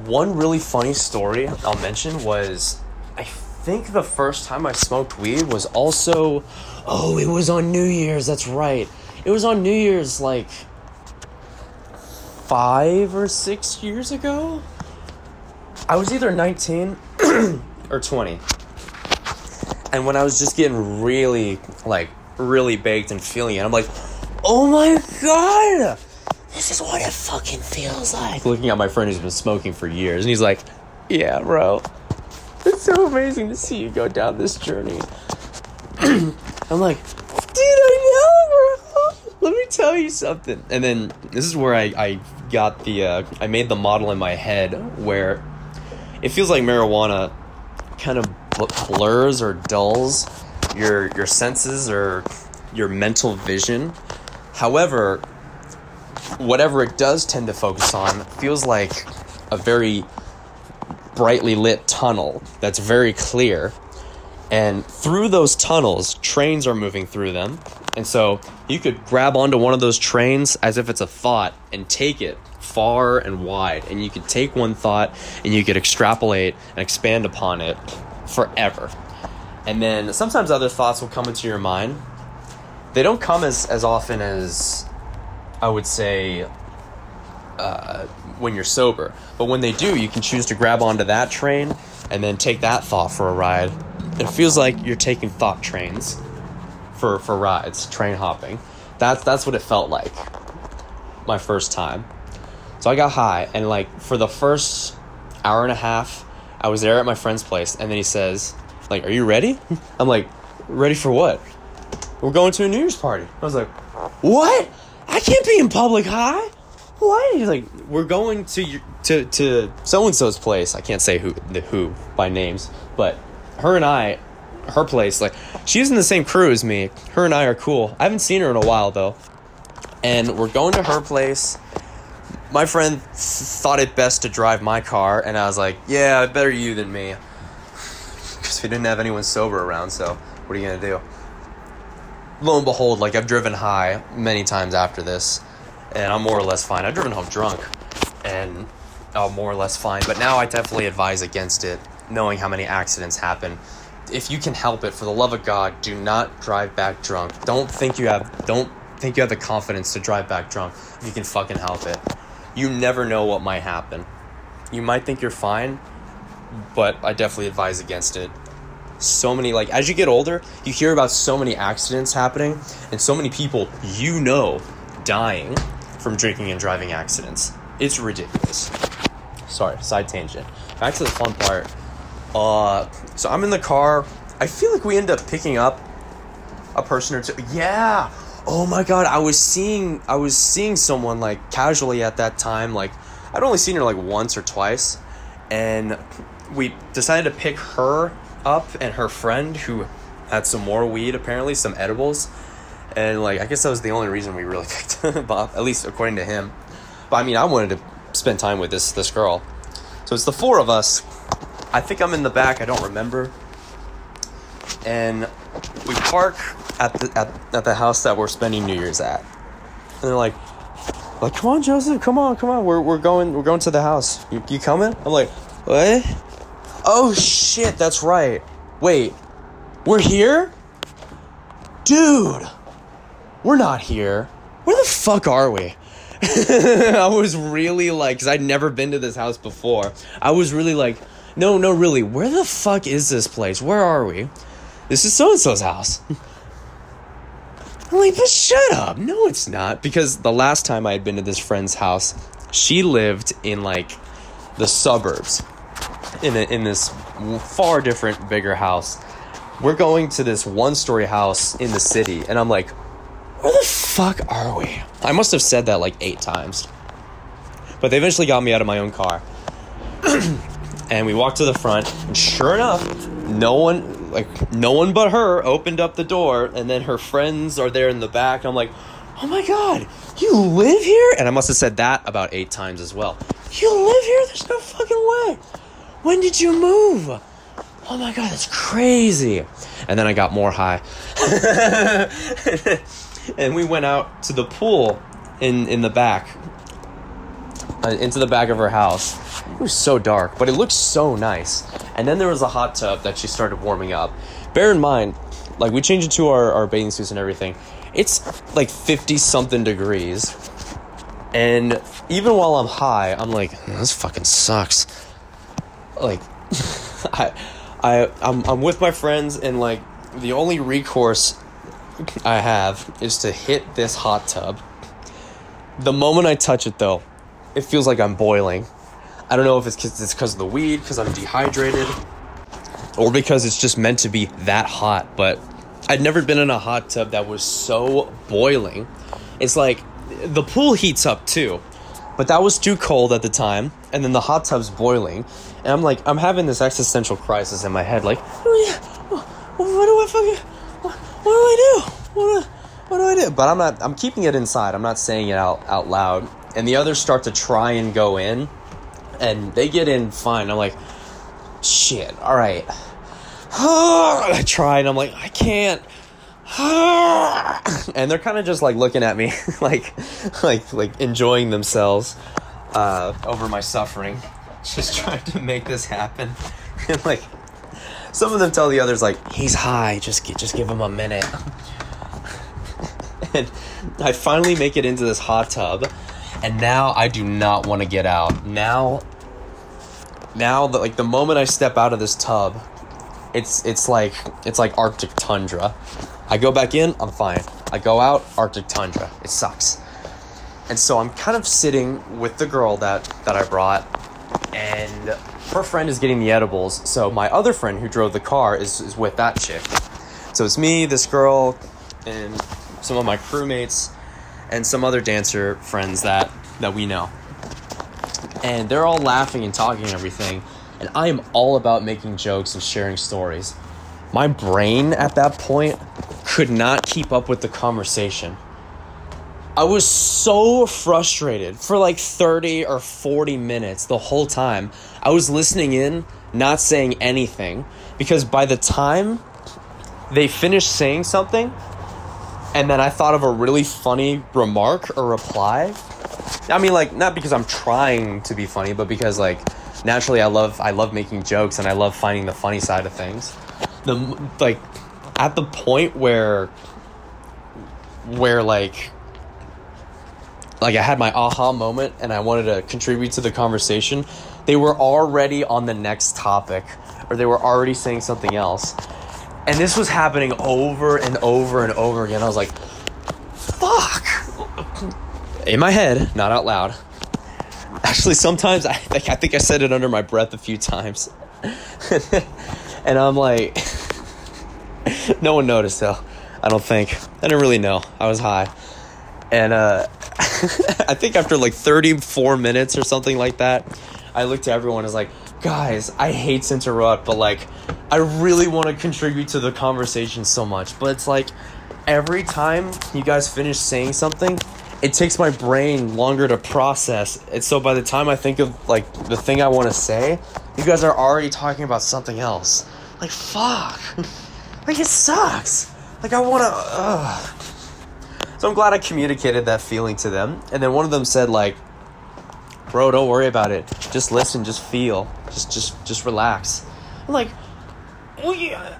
[0.05, 2.81] one really funny story I'll mention was
[3.15, 6.43] I think the first time I smoked weed was also,
[6.85, 8.25] oh, it was on New Year's.
[8.25, 8.89] That's right.
[9.23, 10.49] It was on New Year's like
[12.43, 14.61] five or six years ago.
[15.87, 16.97] I was either 19
[17.89, 18.37] or 20.
[19.93, 23.87] And when I was just getting really, like, really baked and feeling it, I'm like,
[24.43, 25.97] oh my god!
[26.53, 28.45] This is what it fucking feels like.
[28.45, 30.59] Looking at my friend who's been smoking for years, and he's like,
[31.09, 31.81] yeah, bro.
[32.65, 34.99] It's so amazing to see you go down this journey.
[35.99, 39.39] I'm like, dude, I know, bro.
[39.41, 40.63] Let me tell you something.
[40.69, 42.19] And then this is where I, I
[42.51, 45.43] got the uh, I made the model in my head where
[46.21, 47.33] it feels like marijuana
[47.97, 50.27] kind of bl- blurs or dulls
[50.75, 52.23] your your senses or
[52.73, 53.91] your mental vision.
[54.53, 55.21] However,
[56.37, 58.91] whatever it does tend to focus on feels like
[59.51, 60.03] a very
[61.15, 63.71] brightly lit tunnel that's very clear.
[64.51, 67.59] And through those tunnels, trains are moving through them.
[67.95, 71.53] And so you could grab onto one of those trains as if it's a thought
[71.71, 73.85] and take it far and wide.
[73.89, 77.77] And you could take one thought and you could extrapolate and expand upon it
[78.27, 78.89] forever.
[79.65, 81.99] And then sometimes other thoughts will come into your mind.
[82.93, 84.87] They don't come as, as often as
[85.63, 86.45] I would say
[87.57, 88.05] uh,
[88.37, 89.13] when you're sober.
[89.37, 91.73] But when they do, you can choose to grab onto that train
[92.11, 93.71] and then take that thought for a ride.
[94.19, 96.21] It feels like you're taking thought trains
[96.95, 98.59] for, for rides, train hopping.
[98.99, 100.11] That's that's what it felt like
[101.25, 102.03] my first time.
[102.81, 104.97] So I got high and like for the first
[105.45, 106.25] hour and a half,
[106.59, 108.53] I was there at my friend's place and then he says,
[108.89, 109.57] like, "Are you ready?"
[109.99, 110.27] I'm like,
[110.67, 111.39] "Ready for what?"
[112.19, 113.27] We're going to a New Year's party.
[113.41, 113.69] I was like,
[114.21, 114.69] "What?
[115.07, 116.49] I can't be in public high."
[117.03, 117.35] What?
[117.35, 120.73] He's like, we're going to your, to to so and so's place.
[120.73, 123.17] I can't say who the who by names, but
[123.59, 124.19] her and I,
[124.69, 125.33] her place, like
[125.65, 126.91] she's in the same crew as me.
[127.11, 127.95] Her and I are cool.
[127.99, 129.15] I haven't seen her in a while though,
[130.03, 131.57] and we're going to her place.
[132.51, 136.25] My friend th- thought it best to drive my car, and I was like, "Yeah,
[136.27, 137.15] better you than me,"
[137.73, 139.89] because we didn't have anyone sober around.
[139.89, 141.01] So what are you gonna do?
[142.43, 145.39] Lo and behold, like I've driven high many times after this
[145.95, 146.85] and I'm more or less fine.
[146.85, 147.59] I've driven home drunk,
[148.25, 148.65] and
[149.15, 150.01] I'm more or less fine.
[150.05, 151.79] But now I definitely advise against it,
[152.09, 153.57] knowing how many accidents happen.
[154.11, 157.45] If you can help it, for the love of God, do not drive back drunk.
[157.45, 161.05] Don't think you have don't think you have the confidence to drive back drunk if
[161.05, 161.97] you can fucking help it.
[162.55, 164.05] You never know what might happen.
[164.71, 165.79] You might think you're fine,
[166.75, 168.29] but I definitely advise against it.
[168.99, 172.59] So many like as you get older, you hear about so many accidents happening
[172.91, 174.61] and so many people you know
[175.03, 175.55] dying
[175.99, 177.53] from drinking and driving accidents.
[177.79, 178.71] It's ridiculous.
[179.47, 180.47] Sorry, side tangent.
[180.79, 181.73] Back to the fun part.
[182.35, 184.05] Uh, so I'm in the car.
[184.39, 185.79] I feel like we end up picking up
[186.75, 187.35] a person or two.
[187.51, 188.11] Yeah.
[188.45, 192.73] Oh my god, I was seeing I was seeing someone like casually at that time.
[192.73, 192.91] Like
[193.33, 194.97] I'd only seen her like once or twice,
[195.49, 195.97] and
[196.53, 198.11] we decided to pick her
[198.45, 199.85] up and her friend who
[200.29, 202.29] had some more weed apparently, some edibles
[202.95, 204.65] and like I guess that was the only reason we really
[205.01, 206.51] picked Bob, at least according to him.
[207.09, 207.83] But I mean, I wanted to
[208.13, 209.41] spend time with this this girl,
[210.05, 211.01] so it's the four of us.
[211.71, 212.61] I think I'm in the back.
[212.61, 213.31] I don't remember.
[214.85, 215.27] And
[215.87, 216.35] we park
[216.79, 220.33] at the at, at the house that we're spending New Year's at, and they're like,
[221.21, 223.81] like, come on, Joseph, come on, come on, we're we're going we're going to the
[223.81, 224.25] house.
[224.31, 224.95] You you coming?
[225.05, 225.29] I'm like,
[225.65, 226.05] what?
[226.85, 228.41] Oh shit, that's right.
[228.81, 229.13] Wait,
[229.85, 230.51] we're here,
[231.85, 232.47] dude
[233.43, 234.25] we're not here.
[234.63, 235.75] Where the fuck are we?
[236.23, 239.91] I was really like, because I'd never been to this house before.
[240.21, 240.97] I was really like,
[241.35, 243.61] no, no, really, where the fuck is this place?
[243.61, 244.29] Where are we?
[244.87, 246.01] This is so and so's house.
[247.91, 248.97] I'm like, but shut up.
[248.97, 249.83] No, it's not.
[249.83, 252.15] Because the last time I had been to this friend's house,
[252.51, 253.91] she lived in like
[254.57, 255.43] the suburbs
[256.23, 256.89] in, a, in this
[257.55, 259.03] far different, bigger house.
[259.61, 262.69] We're going to this one story house in the city, and I'm like,
[263.41, 264.81] where the fuck are we?
[265.01, 266.67] I must have said that like eight times.
[267.81, 269.21] But they eventually got me out of my own car.
[270.89, 275.11] and we walked to the front, and sure enough, no one like no one but
[275.11, 278.45] her opened up the door, and then her friends are there in the back.
[278.45, 278.71] I'm like,
[279.21, 281.15] oh my god, you live here?
[281.17, 283.17] And I must have said that about eight times as well.
[283.51, 284.25] You live here?
[284.27, 285.37] There's no fucking way.
[286.03, 287.09] When did you move?
[287.89, 289.45] Oh my god, that's crazy.
[289.87, 290.81] And then I got more high.
[293.37, 295.01] and we went out to the pool
[295.39, 296.27] in in the back
[297.83, 301.15] uh, into the back of her house it was so dark but it looked so
[301.15, 301.63] nice
[301.95, 304.11] and then there was a hot tub that she started warming up
[304.53, 305.15] bear in mind
[305.59, 307.55] like we changed into our, our bathing suits and everything
[307.93, 310.35] it's like 50 something degrees
[311.33, 314.87] and even while i'm high i'm like this fucking sucks
[316.03, 316.21] like
[317.13, 317.33] i
[317.81, 319.81] i I'm, I'm with my friends and like
[320.19, 321.37] the only recourse
[322.25, 324.59] I have is to hit this hot tub.
[325.79, 327.01] The moment I touch it, though,
[327.55, 328.65] it feels like I'm boiling.
[329.29, 331.87] I don't know if it's because it's because of the weed, because I'm dehydrated,
[332.97, 335.15] or because it's just meant to be that hot.
[335.15, 335.39] But
[335.87, 338.87] I'd never been in a hot tub that was so boiling.
[339.39, 339.83] it's like
[340.25, 341.59] the pool heats up too.
[342.15, 345.25] But that was too cold at the time, and then the hot tub's boiling,
[345.59, 348.77] and I'm like, I'm having this existential crisis in my head, like, oh yeah,
[349.57, 350.45] what, do I fucking,
[350.83, 351.91] what, what do I do?
[352.13, 352.47] What,
[352.93, 353.31] what do I do?
[353.31, 353.81] But I'm not.
[353.81, 354.75] I'm keeping it inside.
[354.75, 356.29] I'm not saying it out out loud.
[356.55, 358.47] And the others start to try and go in,
[359.19, 360.51] and they get in fine.
[360.51, 360.75] I'm like,
[361.63, 362.15] shit.
[362.19, 362.65] All right.
[363.51, 365.81] I try, and I'm like, I can't.
[367.95, 369.91] and they're kind of just like looking at me like
[370.43, 372.15] like like enjoying themselves
[372.75, 374.17] uh, over my suffering.
[374.63, 376.31] Just trying to make this happen.
[376.87, 377.21] And like
[378.11, 381.25] some of them tell the others like he's high just just give him a minute.
[383.33, 383.51] And
[383.99, 385.91] i finally make it into this hot tub
[386.43, 388.45] and now i do not want to get out.
[388.45, 389.01] Now
[390.35, 392.61] now the, like the moment i step out of this tub
[393.33, 394.13] it's it's like
[394.45, 395.73] it's like arctic tundra
[396.29, 397.41] I go back in, I'm fine.
[397.71, 399.09] I go out, Arctic tundra.
[399.23, 399.79] It sucks.
[400.69, 403.85] And so I'm kind of sitting with the girl that that I brought,
[404.53, 405.09] and
[405.51, 406.89] her friend is getting the edibles.
[406.89, 409.61] So my other friend who drove the car is, is with that chick.
[410.33, 411.57] So it's me, this girl,
[412.05, 412.39] and
[412.81, 413.91] some of my crewmates,
[414.51, 417.09] and some other dancer friends that that we know.
[418.43, 420.41] And they're all laughing and talking and everything.
[420.79, 423.55] And I am all about making jokes and sharing stories.
[424.13, 425.79] My brain at that point
[426.25, 428.37] could not keep up with the conversation.
[429.55, 434.71] I was so frustrated for like 30 or 40 minutes the whole time.
[435.01, 437.65] I was listening in, not saying anything,
[437.97, 439.19] because by the time
[440.11, 441.53] they finished saying something,
[442.55, 445.73] and then I thought of a really funny remark or reply.
[446.49, 449.39] I mean, like, not because I'm trying to be funny, but because, like,
[449.85, 452.93] naturally I love I love making jokes and I love finding the funny side of
[452.93, 453.35] things.
[453.83, 453.95] The
[454.39, 454.59] like
[455.23, 456.47] at the point where
[458.07, 458.91] where like
[460.59, 464.03] like I had my aha moment and I wanted to contribute to the conversation,
[464.47, 466.65] they were already on the next topic
[467.09, 468.75] or they were already saying something else.
[469.47, 472.21] And this was happening over and over and over again.
[472.21, 472.51] I was like,
[473.33, 474.05] fuck.
[475.47, 476.75] In my head, not out loud.
[477.83, 481.09] Actually, sometimes I, I think I said it under my breath a few times.
[482.85, 483.57] and I'm like,
[485.21, 485.97] no one noticed though.
[486.41, 486.95] I don't think.
[487.19, 487.83] I didn't really know.
[487.99, 488.53] I was high.
[489.31, 489.87] And uh,
[490.19, 493.65] I think after like 34 minutes or something like that,
[494.13, 495.09] I looked at everyone was like,
[495.41, 497.47] guys, I hate to interrupt, but like,
[497.91, 500.77] I really want to contribute to the conversation so much.
[500.79, 501.29] But it's like,
[501.87, 504.37] every time you guys finish saying something,
[504.81, 507.23] it takes my brain longer to process.
[507.31, 510.19] And so by the time I think of like the thing I want to say,
[510.57, 512.69] you guys are already talking about something else.
[512.99, 513.81] Like, fuck.
[514.67, 515.73] Like it sucks.
[516.01, 517.43] Like I want to.
[518.39, 521.29] So I'm glad I communicated that feeling to them, and then one of them said
[521.29, 521.55] like,
[522.71, 523.65] "Bro, don't worry about it.
[523.91, 524.43] Just listen.
[524.43, 525.07] Just feel.
[525.27, 526.65] Just just just relax."
[527.07, 527.29] I'm like,
[528.21, 528.77] "Oh yeah."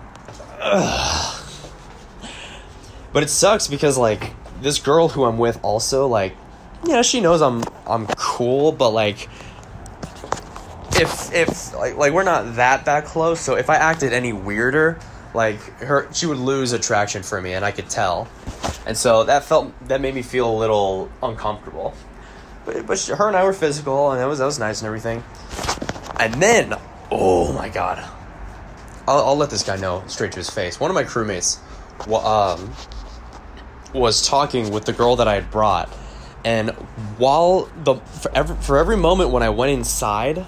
[3.14, 6.36] But it sucks because like this girl who I'm with also like,
[6.84, 9.30] yeah, she knows I'm I'm cool, but like
[11.00, 15.00] if if like like we're not that that close so if i acted any weirder
[15.34, 18.28] like her she would lose attraction for me and i could tell.
[18.86, 21.94] And so that felt that made me feel a little uncomfortable.
[22.66, 25.24] But, but her and i were physical and that was that was nice and everything.
[26.20, 26.74] And then
[27.12, 28.04] oh my god.
[29.08, 30.80] I'll, I'll let this guy know straight to his face.
[30.80, 31.60] One of my crewmates
[32.08, 32.74] um,
[33.94, 35.90] was talking with the girl that i had brought
[36.44, 36.72] and
[37.18, 40.46] while the for every, for every moment when i went inside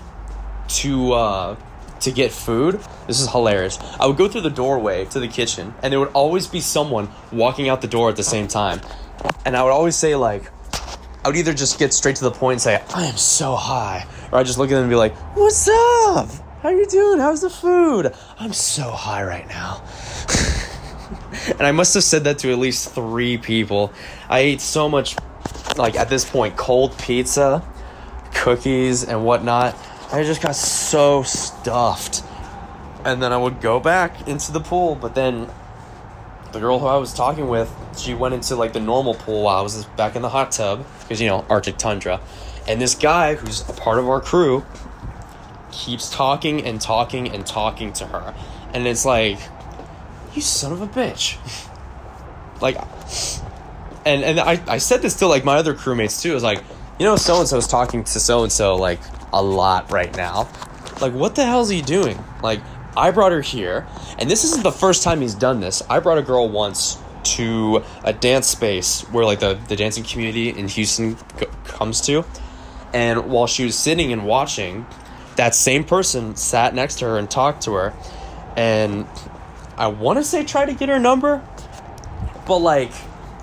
[0.68, 1.56] to uh,
[2.02, 2.80] to get food.
[3.08, 3.80] This is hilarious.
[4.00, 7.10] I would go through the doorway to the kitchen, and there would always be someone
[7.32, 8.82] walking out the door at the same time.
[9.46, 10.52] And I would always say, like,
[11.24, 14.06] I would either just get straight to the point and say, I am so high.
[14.32, 16.30] Or I'd just look at them and be like, What's up?
[16.62, 17.20] How you doing?
[17.20, 18.14] How's the food?
[18.40, 19.84] I'm so high right now.
[21.52, 23.94] and I must have said that to at least three people.
[24.30, 25.16] I ate so much,
[25.78, 27.64] like, at this point, cold pizza,
[28.34, 29.76] cookies, and whatnot
[30.12, 32.24] I just got so stuffed.
[33.04, 35.48] And then I would go back into the pool, but then
[36.56, 39.58] the girl who I was talking with, she went into like the normal pool while
[39.58, 42.22] I was back in the hot tub because you know Arctic tundra,
[42.66, 44.66] and this guy who's a part of our crew
[45.72, 48.34] keeps talking and talking and talking to her,
[48.74, 49.38] and it's like,
[50.34, 51.38] you son of a bitch,
[52.62, 52.78] like,
[54.06, 56.32] and and I I said this to like my other crewmates too.
[56.32, 56.64] I was like,
[57.00, 59.02] you know, so and so so's talking to so and so like
[59.36, 60.50] a lot right now.
[61.02, 62.18] Like, what the hell is he doing?
[62.42, 62.62] Like,
[62.98, 63.86] I brought her here,
[64.18, 65.84] and this isn't the first time he's done this.
[65.90, 70.50] I brought a girl once to a dance space where like the, the dancing community
[70.50, 72.24] in Houston c- comes to.
[72.94, 74.86] And while she was sitting and watching,
[75.36, 77.94] that same person sat next to her and talked to her.
[78.56, 79.06] And
[79.76, 81.44] I want to say try to get her number,
[82.48, 82.92] but like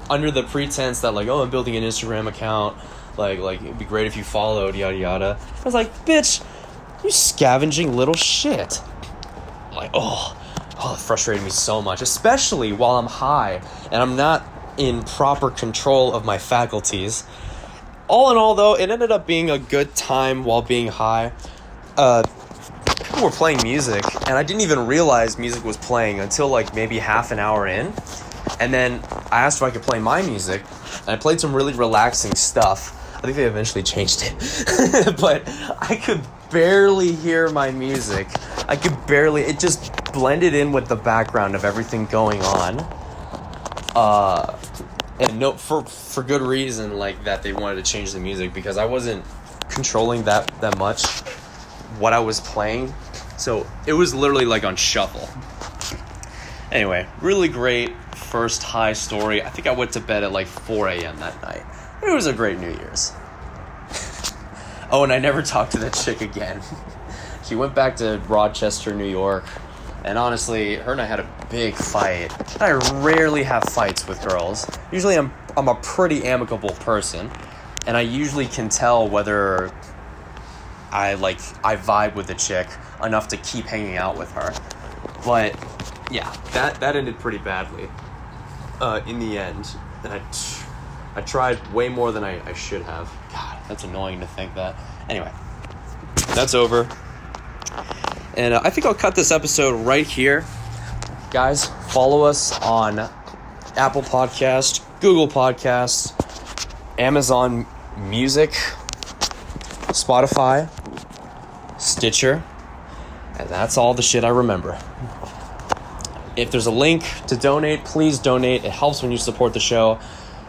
[0.09, 2.78] under the pretense that like oh I'm building an Instagram account,
[3.16, 5.38] like like it'd be great if you followed yada yada.
[5.60, 6.44] I was like, bitch,
[7.04, 8.80] you scavenging little shit.
[9.70, 10.36] I'm Like oh,
[10.78, 14.44] oh, it frustrated me so much, especially while I'm high and I'm not
[14.76, 17.24] in proper control of my faculties.
[18.08, 21.32] All in all, though, it ended up being a good time while being high.
[21.96, 22.22] Uh,
[22.84, 26.98] people were playing music, and I didn't even realize music was playing until like maybe
[26.98, 27.92] half an hour in.
[28.60, 30.62] And then I asked if I could play my music,
[31.00, 32.98] and I played some really relaxing stuff.
[33.22, 35.42] I think they eventually changed it, but
[35.80, 36.20] I could
[36.50, 38.26] barely hear my music.
[38.68, 42.80] I could barely, it just blended in with the background of everything going on.
[43.94, 44.58] Uh,
[45.20, 48.76] and no, for for good reason, like that they wanted to change the music because
[48.76, 49.24] I wasn't
[49.68, 51.06] controlling that that much
[52.00, 52.92] what I was playing,
[53.36, 55.28] so it was literally like on shuffle.
[56.72, 59.42] Anyway, really great first high story.
[59.42, 61.18] I think I went to bed at like 4 a.m.
[61.18, 61.62] that night.
[62.03, 63.12] It was a great New Year's.
[64.90, 66.61] oh, and I never talked to that chick again.
[67.44, 69.44] she went back to Rochester, New York,
[70.05, 72.61] and honestly, her and I had a big fight.
[72.61, 72.72] I
[73.03, 74.66] rarely have fights with girls.
[74.90, 77.30] Usually, I'm I'm a pretty amicable person,
[77.86, 79.70] and I usually can tell whether
[80.90, 82.66] I like I vibe with the chick
[83.03, 84.53] enough to keep hanging out with her.
[85.24, 85.55] But
[86.11, 87.88] yeah, that that ended pretty badly.
[88.80, 90.22] Uh, in the end, and I,
[91.14, 93.12] I tried way more than I, I should have.
[93.32, 94.76] God, that's annoying to think that.
[95.08, 95.30] Anyway,
[96.34, 96.88] that's over.
[98.36, 100.44] And uh, I think I'll cut this episode right here.
[101.30, 102.98] Guys, follow us on
[103.76, 106.14] Apple Podcast, Google Podcast,
[106.98, 107.66] Amazon
[107.98, 108.50] Music,
[109.92, 110.68] Spotify,
[111.78, 112.42] Stitcher,
[113.38, 114.78] and that's all the shit I remember.
[116.36, 118.64] If there's a link to donate, please donate.
[118.64, 119.98] It helps when you support the show.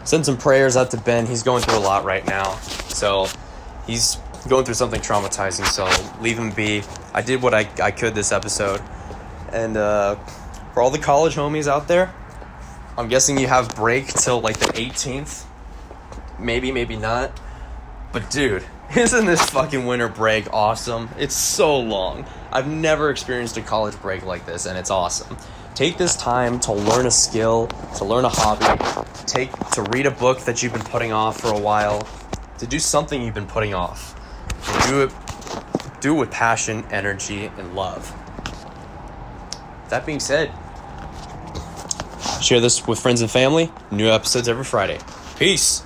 [0.04, 1.26] Send some prayers out to Ben.
[1.26, 2.56] He's going through a lot right now.
[2.88, 3.26] So
[3.86, 5.88] he's going through something traumatizing, so
[6.22, 6.82] leave him be.
[7.14, 8.82] I did what I, I could this episode.
[9.52, 10.16] And uh,
[10.74, 12.14] for all the college homies out there,
[12.98, 15.46] I'm guessing you have break till like the 18th.
[16.38, 17.40] Maybe, maybe not.
[18.12, 18.64] But dude,
[18.96, 21.08] isn't this fucking winter break awesome?
[21.18, 22.26] It's so long.
[22.52, 25.36] I've never experienced a college break like this, and it's awesome.
[25.74, 27.66] Take this time to learn a skill,
[27.96, 28.64] to learn a hobby,
[29.26, 32.06] take to read a book that you've been putting off for a while,
[32.58, 34.14] to do something you've been putting off.
[34.68, 35.12] And do it
[36.00, 38.14] do it with passion, energy, and love.
[39.88, 40.52] That being said,
[42.40, 43.72] share this with friends and family.
[43.90, 45.00] New episodes every Friday.
[45.38, 45.82] Peace.